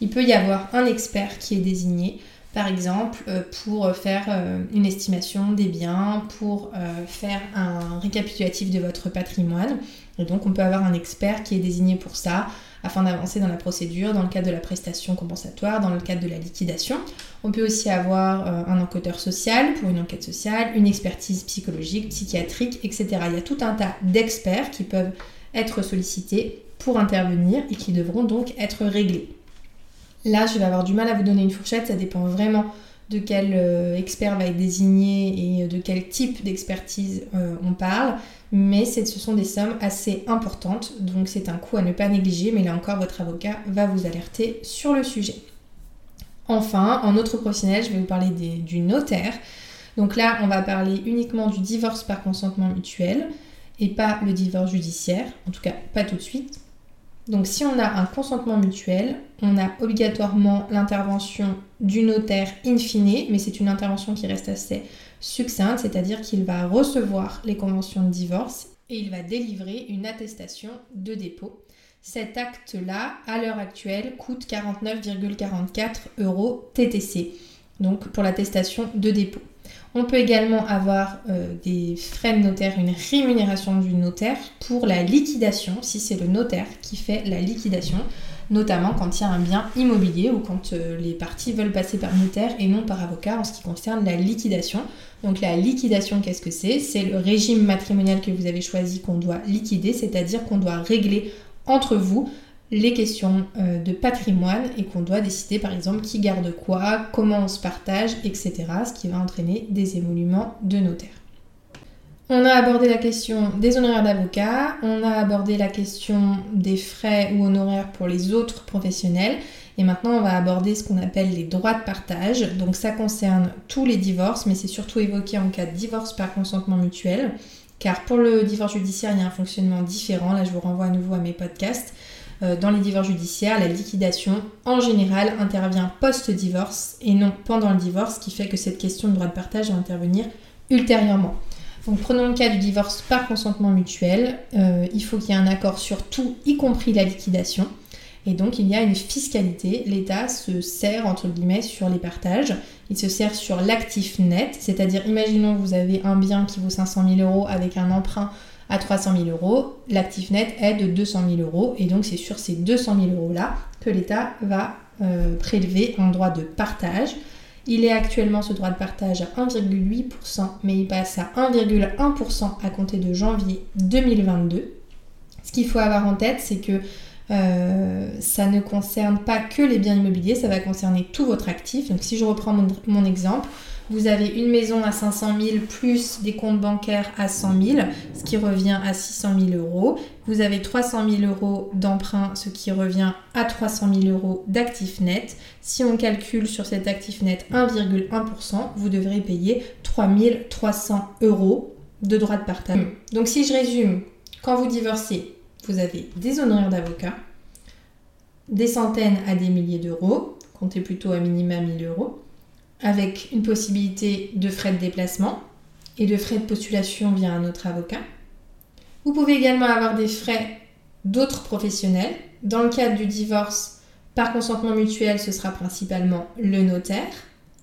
il 0.02 0.10
peut 0.10 0.24
y 0.24 0.34
avoir 0.34 0.70
un 0.74 0.86
expert 0.86 1.38
qui 1.40 1.56
est 1.56 1.62
désigné, 1.62 2.20
par 2.54 2.68
exemple, 2.68 3.24
euh, 3.28 3.42
pour 3.64 3.92
faire 3.96 4.26
euh, 4.30 4.64
une 4.74 4.86
estimation 4.86 5.52
des 5.52 5.66
biens, 5.66 6.24
pour 6.40 6.72
euh, 6.76 7.06
faire 7.06 7.42
un 7.56 8.00
récapitulatif 8.00 8.70
de 8.70 8.80
votre 8.80 9.10
patrimoine. 9.10 9.78
Et 10.20 10.26
donc, 10.26 10.46
on 10.46 10.52
peut 10.52 10.62
avoir 10.62 10.84
un 10.84 10.94
expert 10.94 11.44
qui 11.44 11.56
est 11.56 11.60
désigné 11.60 11.96
pour 11.96 12.16
ça, 12.16 12.48
afin 12.84 13.04
d'avancer 13.04 13.40
dans 13.40 13.48
la 13.48 13.56
procédure, 13.56 14.14
dans 14.14 14.22
le 14.22 14.30
cadre 14.30 14.48
de 14.48 14.52
la 14.52 14.60
prestation 14.60 15.16
compensatoire, 15.16 15.82
dans 15.82 15.90
le 15.90 16.00
cadre 16.00 16.22
de 16.22 16.28
la 16.28 16.38
liquidation. 16.38 16.98
On 17.44 17.52
peut 17.52 17.66
aussi 17.66 17.90
avoir 17.90 18.48
un 18.48 18.82
enquêteur 18.82 19.20
social 19.20 19.74
pour 19.76 19.90
une 19.90 20.00
enquête 20.00 20.24
sociale, 20.24 20.72
une 20.76 20.88
expertise 20.88 21.44
psychologique, 21.44 22.10
psychiatrique, 22.10 22.80
etc. 22.84 23.08
Il 23.28 23.36
y 23.36 23.38
a 23.38 23.42
tout 23.42 23.58
un 23.62 23.74
tas 23.74 23.96
d'experts 24.02 24.72
qui 24.72 24.84
peuvent 24.84 25.12
être 25.54 25.84
sollicités 25.84 26.64
pour 26.80 27.00
intervenir 27.00 27.64
et 27.70 27.76
qui 27.76 27.92
devront 27.92 28.24
donc 28.24 28.54
être 28.58 28.86
réglés. 28.86 29.30
Là, 30.26 30.46
je 30.46 30.58
vais 30.60 30.66
avoir 30.66 30.84
du 30.84 30.94
mal 30.94 31.08
à 31.10 31.14
vous 31.14 31.24
donner 31.24 31.44
une 31.44 31.52
fourchette, 31.52 31.88
ça 31.88 31.96
dépend 31.96 32.26
vraiment 32.26 32.66
de 33.10 33.20
quel 33.20 33.54
euh, 33.54 33.96
expert 33.96 34.38
va 34.38 34.46
être 34.46 34.58
désigné 34.58 35.62
et 35.62 35.68
de 35.68 35.78
quel 35.78 36.10
type 36.10 36.44
d'expertise 36.44 37.24
euh, 37.36 37.56
on 37.66 37.74
parle, 37.74 38.16
mais 38.52 38.86
ce 38.86 39.06
sont 39.06 39.34
des 39.34 39.44
sommes 39.44 39.76
assez 39.82 40.24
importantes, 40.28 40.94
donc 41.02 41.28
c'est 41.28 41.50
un 41.50 41.58
coût 41.58 41.78
à 41.78 41.82
ne 41.82 41.92
pas 41.92 42.08
négliger, 42.08 42.52
mais 42.52 42.64
là 42.64 42.74
encore, 42.74 42.98
votre 42.98 43.22
avocat 43.22 43.58
va 43.68 43.86
vous 43.88 44.06
alerter 44.06 44.60
sur 44.64 44.94
le 44.94 45.04
sujet. 45.04 45.36
Enfin, 46.48 47.02
en 47.04 47.18
autre 47.18 47.38
professionnel, 47.38 47.84
je 47.84 47.90
vais 47.90 48.00
vous 48.00 48.06
parler 48.06 48.30
du 48.30 48.80
notaire. 48.80 49.34
Donc 49.98 50.16
là, 50.16 50.38
on 50.44 50.48
va 50.48 50.62
parler 50.62 51.02
uniquement 51.06 51.48
du 51.48 51.60
divorce 51.60 52.04
par 52.04 52.24
consentement 52.24 52.70
mutuel 52.70 53.30
et 53.80 53.90
pas 53.90 54.20
le 54.26 54.32
divorce 54.32 54.72
judiciaire, 54.72 55.26
en 55.48 55.52
tout 55.52 55.62
cas 55.62 55.74
pas 55.94 56.04
tout 56.04 56.16
de 56.16 56.22
suite. 56.22 56.60
Donc 57.28 57.46
si 57.46 57.66
on 57.66 57.78
a 57.78 58.00
un 58.00 58.06
consentement 58.06 58.58
mutuel, 58.58 59.18
on 59.42 59.58
a 59.58 59.72
obligatoirement 59.82 60.68
l'intervention 60.72 61.56
du 61.82 62.04
notaire 62.04 62.50
in 62.66 62.78
fine, 62.78 63.26
mais 63.30 63.40
c'est 63.40 63.60
une 63.60 63.68
intervention 63.68 64.14
qui 64.14 64.28
reste 64.28 64.48
assez 64.48 64.84
succincte, 65.20 65.80
c'est-à-dire 65.80 66.22
qu'il 66.22 66.44
va 66.44 66.68
recevoir 66.68 67.42
les 67.46 67.58
conventions 67.58 68.04
de 68.04 68.10
divorce 68.10 68.68
et 68.90 68.98
il 68.98 69.10
va 69.10 69.22
délivrer 69.22 69.86
une 69.90 70.06
attestation 70.06 70.70
de 70.96 71.14
dépôt. 71.14 71.64
Cet 72.02 72.38
acte-là, 72.38 73.16
à 73.28 73.42
l'heure 73.42 73.60
actuelle, 73.60 74.16
coûte 74.18 74.48
49,44 74.48 75.96
euros 76.20 76.72
TTC, 76.74 77.34
donc 77.80 78.08
pour 78.08 78.24
l'attestation 78.24 78.90
de 78.96 79.12
dépôt. 79.12 79.42
On 79.94 80.06
peut 80.06 80.18
également 80.18 80.66
avoir 80.68 81.18
euh, 81.30 81.54
des 81.64 81.96
frais 81.96 82.38
de 82.38 82.44
notaire, 82.44 82.78
une 82.78 82.94
rémunération 83.10 83.80
du 83.80 83.94
notaire 83.94 84.38
pour 84.68 84.86
la 84.86 85.04
liquidation, 85.04 85.78
si 85.82 86.00
c'est 86.00 86.20
le 86.20 86.28
notaire 86.28 86.68
qui 86.82 86.96
fait 86.96 87.24
la 87.26 87.42
liquidation, 87.42 87.98
notamment 88.50 88.94
quand 88.94 89.20
il 89.20 89.22
y 89.22 89.26
a 89.26 89.30
un 89.30 89.40
bien 89.40 89.66
immobilier 89.76 90.30
ou 90.30 90.40
quand 90.40 90.74
euh, 90.74 90.98
les 90.98 91.14
parties 91.14 91.52
veulent 91.52 91.72
passer 91.72 91.98
par 91.98 92.16
notaire 92.16 92.52
et 92.60 92.68
non 92.68 92.84
par 92.84 93.02
avocat 93.02 93.40
en 93.40 93.44
ce 93.44 93.54
qui 93.54 93.64
concerne 93.64 94.06
la 94.06 94.16
liquidation. 94.16 94.82
Donc 95.24 95.42
la 95.42 95.58
liquidation, 95.58 96.22
qu'est-ce 96.22 96.42
que 96.42 96.52
c'est? 96.52 96.80
C'est 96.80 97.04
le 97.04 97.18
régime 97.18 97.64
matrimonial 97.64 98.22
que 98.22 98.32
vous 98.32 98.46
avez 98.46 98.62
choisi 98.62 99.00
qu'on 99.00 99.18
doit 99.18 99.40
liquider, 99.48 99.94
c'est-à-dire 99.94 100.44
qu'on 100.46 100.58
doit 100.58 100.78
régler 100.78 101.34
entre 101.66 101.96
vous 101.96 102.30
les 102.70 102.94
questions 102.94 103.46
euh, 103.58 103.82
de 103.82 103.94
patrimoine 103.94 104.64
et 104.78 104.84
qu'on 104.84 105.02
doit 105.02 105.22
décider 105.22 105.58
par 105.58 105.74
exemple 105.74 106.02
qui 106.02 106.20
garde 106.20 106.54
quoi, 106.54 107.08
comment 107.14 107.40
on 107.40 107.48
se 107.48 107.60
partage, 107.60 108.12
etc. 108.24 108.66
Ce 108.86 108.94
qui 108.94 109.08
va 109.08 109.20
entraîner 109.20 109.66
des 109.70 109.98
émoluments 109.98 110.56
de 110.62 110.78
notaire. 110.78 111.10
On 112.30 112.44
a 112.44 112.52
abordé 112.52 112.90
la 112.90 112.98
question 112.98 113.54
des 113.58 113.78
honoraires 113.78 114.04
d'avocat, 114.04 114.76
on 114.84 115.02
a 115.02 115.12
abordé 115.12 115.56
la 115.56 115.70
question 115.70 116.36
des 116.54 116.76
frais 116.76 117.32
ou 117.34 117.46
honoraires 117.46 117.90
pour 117.94 118.06
les 118.06 118.34
autres 118.34 118.66
professionnels 118.66 119.38
et 119.78 119.86
maintenant 119.86 120.12
on 120.12 120.22
va 120.22 120.36
aborder 120.36 120.76
ce 120.76 120.84
qu'on 120.84 120.98
appelle 120.98 121.30
les 121.34 121.46
droits 121.46 121.74
de 121.74 121.86
partage. 121.86 122.58
Donc 122.58 122.76
ça 122.76 122.92
concerne 122.92 123.52
tous 123.70 123.86
les 123.86 123.96
divorces 123.96 124.46
mais 124.46 124.56
c'est 124.56 124.68
surtout 124.68 125.00
évoqué 125.00 125.38
en 125.38 125.48
cas 125.48 125.66
de 125.66 125.72
divorce 125.72 126.14
par 126.14 126.34
consentement 126.34 126.76
mutuel 126.76 127.32
car 127.80 128.04
pour 128.04 128.18
le 128.18 128.44
divorce 128.44 128.74
judiciaire 128.74 129.14
il 129.14 129.22
y 129.22 129.24
a 129.24 129.28
un 129.28 129.30
fonctionnement 129.32 129.82
différent. 129.82 130.34
Là 130.34 130.44
je 130.44 130.52
vous 130.52 130.60
renvoie 130.60 130.88
à 130.88 130.90
nouveau 130.90 131.14
à 131.14 131.20
mes 131.20 131.32
podcasts. 131.32 131.94
Euh, 132.44 132.58
dans 132.58 132.72
les 132.72 132.82
divorces 132.82 133.08
judiciaires, 133.08 133.58
la 133.58 133.70
liquidation 133.70 134.44
en 134.66 134.82
général 134.82 135.32
intervient 135.40 135.94
post-divorce 136.02 136.98
et 137.02 137.14
non 137.14 137.32
pendant 137.46 137.70
le 137.72 137.78
divorce, 137.78 138.16
ce 138.16 138.20
qui 138.20 138.32
fait 138.32 138.50
que 138.50 138.58
cette 138.58 138.80
question 138.80 139.08
de 139.08 139.14
droit 139.14 139.28
de 139.28 139.32
partage 139.32 139.72
va 139.72 139.78
intervenir 139.78 140.26
ultérieurement. 140.70 141.36
Donc 141.88 142.00
prenons 142.00 142.28
le 142.28 142.34
cas 142.34 142.50
du 142.50 142.58
divorce 142.58 143.02
par 143.08 143.28
consentement 143.28 143.70
mutuel. 143.70 144.40
Euh, 144.56 144.86
il 144.94 145.04
faut 145.04 145.18
qu'il 145.18 145.30
y 145.30 145.32
ait 145.32 145.42
un 145.42 145.48
accord 145.48 145.80
sur 145.80 146.04
tout, 146.04 146.36
y 146.46 146.58
compris 146.58 146.92
la 146.92 147.06
liquidation. 147.06 147.68
Et 148.26 148.34
donc 148.34 148.60
il 148.60 148.68
y 148.68 148.76
a 148.76 148.82
une 148.82 148.94
fiscalité. 148.94 149.84
L'État 149.88 150.28
se 150.28 150.60
sert 150.60 151.08
entre 151.08 151.30
guillemets 151.30 151.62
sur 151.62 151.88
les 151.88 151.98
partages. 151.98 152.54
Il 152.90 152.98
se 152.98 153.08
sert 153.08 153.34
sur 153.34 153.62
l'actif 153.62 154.20
net, 154.20 154.58
c'est-à-dire 154.60 155.08
imaginons 155.08 155.56
que 155.56 155.62
vous 155.62 155.74
avez 155.74 156.02
un 156.04 156.18
bien 156.18 156.46
qui 156.46 156.60
vaut 156.60 156.70
500 156.70 157.16
000 157.16 157.30
euros 157.30 157.48
avec 157.48 157.78
un 157.78 157.90
emprunt 157.90 158.32
à 158.70 158.78
300 158.78 159.14
000 159.24 159.30
euros, 159.30 159.78
l'actif 159.90 160.30
net 160.30 160.54
est 160.60 160.74
de 160.74 160.88
200 160.88 161.24
000 161.30 161.42
euros 161.42 161.76
et 161.78 161.86
donc 161.86 162.04
c'est 162.04 162.18
sur 162.18 162.38
ces 162.38 162.54
200 162.54 162.98
000 163.00 163.16
euros 163.16 163.32
là 163.32 163.56
que 163.80 163.90
l'État 163.90 164.32
va 164.42 164.76
euh, 165.02 165.38
prélever 165.38 165.96
un 165.98 166.10
droit 166.10 166.32
de 166.32 166.42
partage. 166.42 167.16
Il 167.68 167.84
est 167.84 167.92
actuellement 167.92 168.42
ce 168.42 168.54
droit 168.54 168.70
de 168.70 168.78
partage 168.78 169.22
à 169.22 169.26
1,8%, 169.26 170.48
mais 170.64 170.78
il 170.78 170.88
passe 170.88 171.18
à 171.18 171.30
1,1% 171.36 172.52
à 172.64 172.70
compter 172.70 172.98
de 172.98 173.14
janvier 173.14 173.66
2022. 173.76 174.74
Ce 175.44 175.52
qu'il 175.52 175.68
faut 175.68 175.80
avoir 175.80 176.08
en 176.08 176.16
tête, 176.16 176.40
c'est 176.40 176.58
que 176.58 176.82
euh, 177.30 178.10
ça 178.22 178.48
ne 178.48 178.62
concerne 178.62 179.20
pas 179.20 179.40
que 179.40 179.62
les 179.62 179.80
biens 179.80 179.96
immobiliers, 179.96 180.36
ça 180.36 180.48
va 180.48 180.60
concerner 180.60 181.08
tout 181.12 181.26
votre 181.26 181.50
actif. 181.50 181.90
Donc 181.90 182.00
si 182.02 182.18
je 182.18 182.24
reprends 182.24 182.58
mon 182.88 183.06
exemple, 183.06 183.50
vous 183.90 184.08
avez 184.08 184.28
une 184.28 184.50
maison 184.50 184.84
à 184.84 184.92
500 184.92 185.40
000 185.40 185.58
plus 185.68 186.22
des 186.22 186.36
comptes 186.36 186.60
bancaires 186.60 187.12
à 187.18 187.28
100 187.28 187.62
000, 187.62 187.80
ce 188.14 188.24
qui 188.24 188.38
revient 188.38 188.80
à 188.84 188.94
600 188.94 189.40
000 189.40 189.62
euros. 189.62 189.98
Vous 190.26 190.42
avez 190.42 190.62
300 190.62 191.10
000 191.10 191.32
euros 191.32 191.72
d'emprunt, 191.74 192.32
ce 192.36 192.50
qui 192.50 192.72
revient 192.72 193.14
à 193.34 193.46
300 193.46 193.94
000 193.94 194.14
euros 194.14 194.44
d'actifs 194.48 195.00
net. 195.00 195.38
Si 195.62 195.84
on 195.84 195.96
calcule 195.96 196.48
sur 196.48 196.66
cet 196.66 196.88
actif 196.88 197.22
net 197.22 197.46
1,1%, 197.52 198.56
vous 198.76 198.90
devrez 198.90 199.22
payer 199.22 199.64
3 199.84 200.10
300 200.50 201.10
euros 201.22 201.76
de 202.02 202.18
droits 202.18 202.38
de 202.38 202.46
partage. 202.46 202.80
Donc 203.14 203.28
si 203.28 203.46
je 203.46 203.54
résume, 203.54 204.02
quand 204.42 204.56
vous 204.56 204.68
divorcez, 204.68 205.34
vous 205.68 205.80
avez 205.80 206.10
des 206.16 206.40
honoraires 206.40 206.70
d'avocat, 206.70 207.14
des 208.48 208.68
centaines 208.68 209.18
à 209.28 209.36
des 209.36 209.50
milliers 209.50 209.80
d'euros, 209.80 210.38
comptez 210.54 210.82
plutôt 210.82 211.12
à 211.12 211.20
minima 211.20 211.60
1000 211.60 211.86
euros 211.86 212.22
avec 212.82 213.30
une 213.32 213.42
possibilité 213.42 214.32
de 214.36 214.50
frais 214.50 214.72
de 214.72 214.78
déplacement 214.78 215.40
et 215.98 216.06
de 216.06 216.18
frais 216.18 216.38
de 216.38 216.46
postulation 216.46 217.12
via 217.12 217.32
un 217.32 217.48
autre 217.48 217.68
avocat. 217.68 218.02
Vous 219.04 219.14
pouvez 219.14 219.34
également 219.34 219.66
avoir 219.66 219.96
des 219.96 220.08
frais 220.08 220.60
d'autres 221.06 221.44
professionnels. 221.44 222.14
Dans 222.44 222.62
le 222.62 222.70
cadre 222.70 222.98
du 222.98 223.06
divorce, 223.06 223.82
par 224.16 224.34
consentement 224.34 224.76
mutuel, 224.76 225.20
ce 225.20 225.32
sera 225.32 225.52
principalement 225.52 226.28
le 226.38 226.62
notaire 226.62 227.14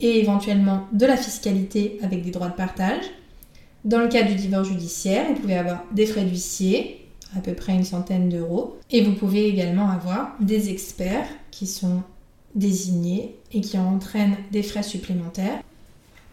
et 0.00 0.18
éventuellement 0.20 0.86
de 0.92 1.06
la 1.06 1.16
fiscalité 1.16 1.98
avec 2.02 2.22
des 2.22 2.30
droits 2.30 2.48
de 2.48 2.54
partage. 2.54 3.04
Dans 3.84 4.00
le 4.00 4.08
cadre 4.08 4.30
du 4.30 4.36
divorce 4.36 4.68
judiciaire, 4.68 5.26
vous 5.28 5.40
pouvez 5.40 5.58
avoir 5.58 5.84
des 5.92 6.06
frais 6.06 6.24
d'huissier, 6.24 7.06
à 7.36 7.40
peu 7.40 7.54
près 7.54 7.74
une 7.74 7.84
centaine 7.84 8.28
d'euros, 8.28 8.78
et 8.90 9.02
vous 9.02 9.12
pouvez 9.12 9.46
également 9.48 9.90
avoir 9.90 10.34
des 10.40 10.70
experts 10.70 11.28
qui 11.50 11.66
sont 11.66 12.02
désignés 12.54 13.36
et 13.52 13.60
qui 13.60 13.78
entraînent 13.78 14.36
des 14.52 14.62
frais 14.62 14.82
supplémentaires. 14.82 15.60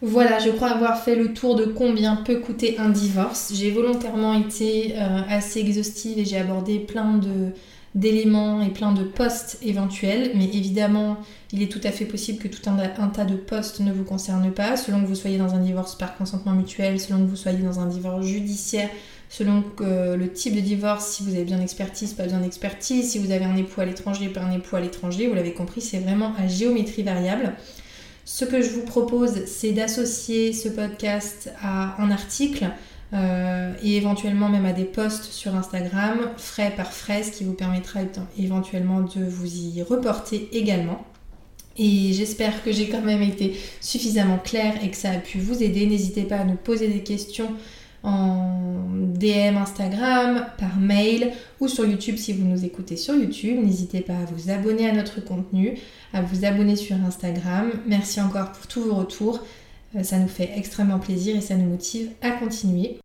Voilà, 0.00 0.40
je 0.40 0.50
crois 0.50 0.70
avoir 0.70 1.00
fait 1.00 1.14
le 1.14 1.32
tour 1.32 1.54
de 1.54 1.64
combien 1.64 2.16
peut 2.16 2.40
coûter 2.40 2.76
un 2.78 2.88
divorce. 2.88 3.52
J'ai 3.54 3.70
volontairement 3.70 4.34
été 4.34 4.94
euh, 4.96 5.20
assez 5.28 5.60
exhaustive 5.60 6.18
et 6.18 6.24
j'ai 6.24 6.38
abordé 6.38 6.80
plein 6.80 7.18
de 7.18 7.52
d'éléments 7.94 8.62
et 8.62 8.70
plein 8.70 8.92
de 8.92 9.04
postes 9.04 9.58
éventuels, 9.62 10.32
mais 10.34 10.46
évidemment, 10.46 11.18
il 11.52 11.62
est 11.62 11.70
tout 11.70 11.80
à 11.84 11.90
fait 11.90 12.06
possible 12.06 12.38
que 12.38 12.48
tout 12.48 12.62
un, 12.68 12.78
un, 12.78 13.08
tas 13.08 13.26
de 13.26 13.34
postes 13.34 13.80
ne 13.80 13.92
vous 13.92 14.04
concerne 14.04 14.50
pas, 14.50 14.78
selon 14.78 15.02
que 15.02 15.06
vous 15.06 15.14
soyez 15.14 15.36
dans 15.36 15.54
un 15.54 15.60
divorce 15.60 15.94
par 15.94 16.16
consentement 16.16 16.52
mutuel, 16.52 16.98
selon 16.98 17.18
que 17.18 17.28
vous 17.28 17.36
soyez 17.36 17.58
dans 17.58 17.80
un 17.80 17.86
divorce 17.86 18.24
judiciaire, 18.24 18.88
selon 19.32 19.64
le 19.80 20.26
type 20.28 20.54
de 20.54 20.60
divorce, 20.60 21.06
si 21.06 21.22
vous 21.22 21.30
avez 21.30 21.44
besoin 21.44 21.58
d'expertise, 21.58 22.12
pas 22.12 22.24
besoin 22.24 22.40
d'expertise, 22.40 23.10
si 23.10 23.18
vous 23.18 23.30
avez 23.30 23.46
un 23.46 23.56
époux 23.56 23.80
à 23.80 23.86
l'étranger, 23.86 24.28
pas 24.28 24.42
un 24.42 24.52
époux 24.52 24.76
à 24.76 24.80
l'étranger, 24.80 25.26
vous 25.26 25.34
l'avez 25.34 25.54
compris, 25.54 25.80
c'est 25.80 26.00
vraiment 26.00 26.34
à 26.38 26.46
géométrie 26.48 27.02
variable. 27.02 27.54
Ce 28.26 28.44
que 28.44 28.60
je 28.60 28.68
vous 28.68 28.84
propose, 28.84 29.46
c'est 29.46 29.72
d'associer 29.72 30.52
ce 30.52 30.68
podcast 30.68 31.50
à 31.62 32.00
un 32.02 32.10
article 32.10 32.66
euh, 33.14 33.72
et 33.82 33.96
éventuellement 33.96 34.50
même 34.50 34.66
à 34.66 34.74
des 34.74 34.84
posts 34.84 35.24
sur 35.24 35.54
Instagram, 35.54 36.18
frais 36.36 36.74
par 36.76 36.92
frais, 36.92 37.22
ce 37.22 37.30
qui 37.30 37.44
vous 37.44 37.54
permettra 37.54 38.00
éventuellement 38.38 39.00
de 39.00 39.24
vous 39.24 39.56
y 39.56 39.82
reporter 39.82 40.50
également. 40.52 41.06
Et 41.78 42.12
j'espère 42.12 42.62
que 42.62 42.70
j'ai 42.70 42.90
quand 42.90 43.00
même 43.00 43.22
été 43.22 43.56
suffisamment 43.80 44.36
claire 44.36 44.74
et 44.84 44.90
que 44.90 44.96
ça 44.96 45.10
a 45.10 45.16
pu 45.16 45.38
vous 45.38 45.62
aider. 45.62 45.86
N'hésitez 45.86 46.24
pas 46.24 46.36
à 46.36 46.44
nous 46.44 46.56
poser 46.56 46.88
des 46.88 47.02
questions 47.02 47.48
en 48.02 48.88
DM 48.92 49.56
Instagram, 49.56 50.46
par 50.58 50.76
mail 50.78 51.32
ou 51.60 51.68
sur 51.68 51.86
YouTube 51.86 52.16
si 52.16 52.32
vous 52.32 52.44
nous 52.44 52.64
écoutez 52.64 52.96
sur 52.96 53.14
YouTube. 53.14 53.64
N'hésitez 53.64 54.00
pas 54.00 54.14
à 54.14 54.24
vous 54.24 54.50
abonner 54.50 54.88
à 54.88 54.92
notre 54.92 55.24
contenu, 55.24 55.78
à 56.12 56.22
vous 56.22 56.44
abonner 56.44 56.76
sur 56.76 56.96
Instagram. 56.96 57.70
Merci 57.86 58.20
encore 58.20 58.52
pour 58.52 58.66
tous 58.66 58.82
vos 58.82 58.94
retours. 58.94 59.40
Euh, 59.96 60.02
ça 60.02 60.18
nous 60.18 60.28
fait 60.28 60.50
extrêmement 60.56 60.98
plaisir 60.98 61.36
et 61.36 61.40
ça 61.40 61.54
nous 61.54 61.68
motive 61.68 62.10
à 62.22 62.30
continuer. 62.32 62.98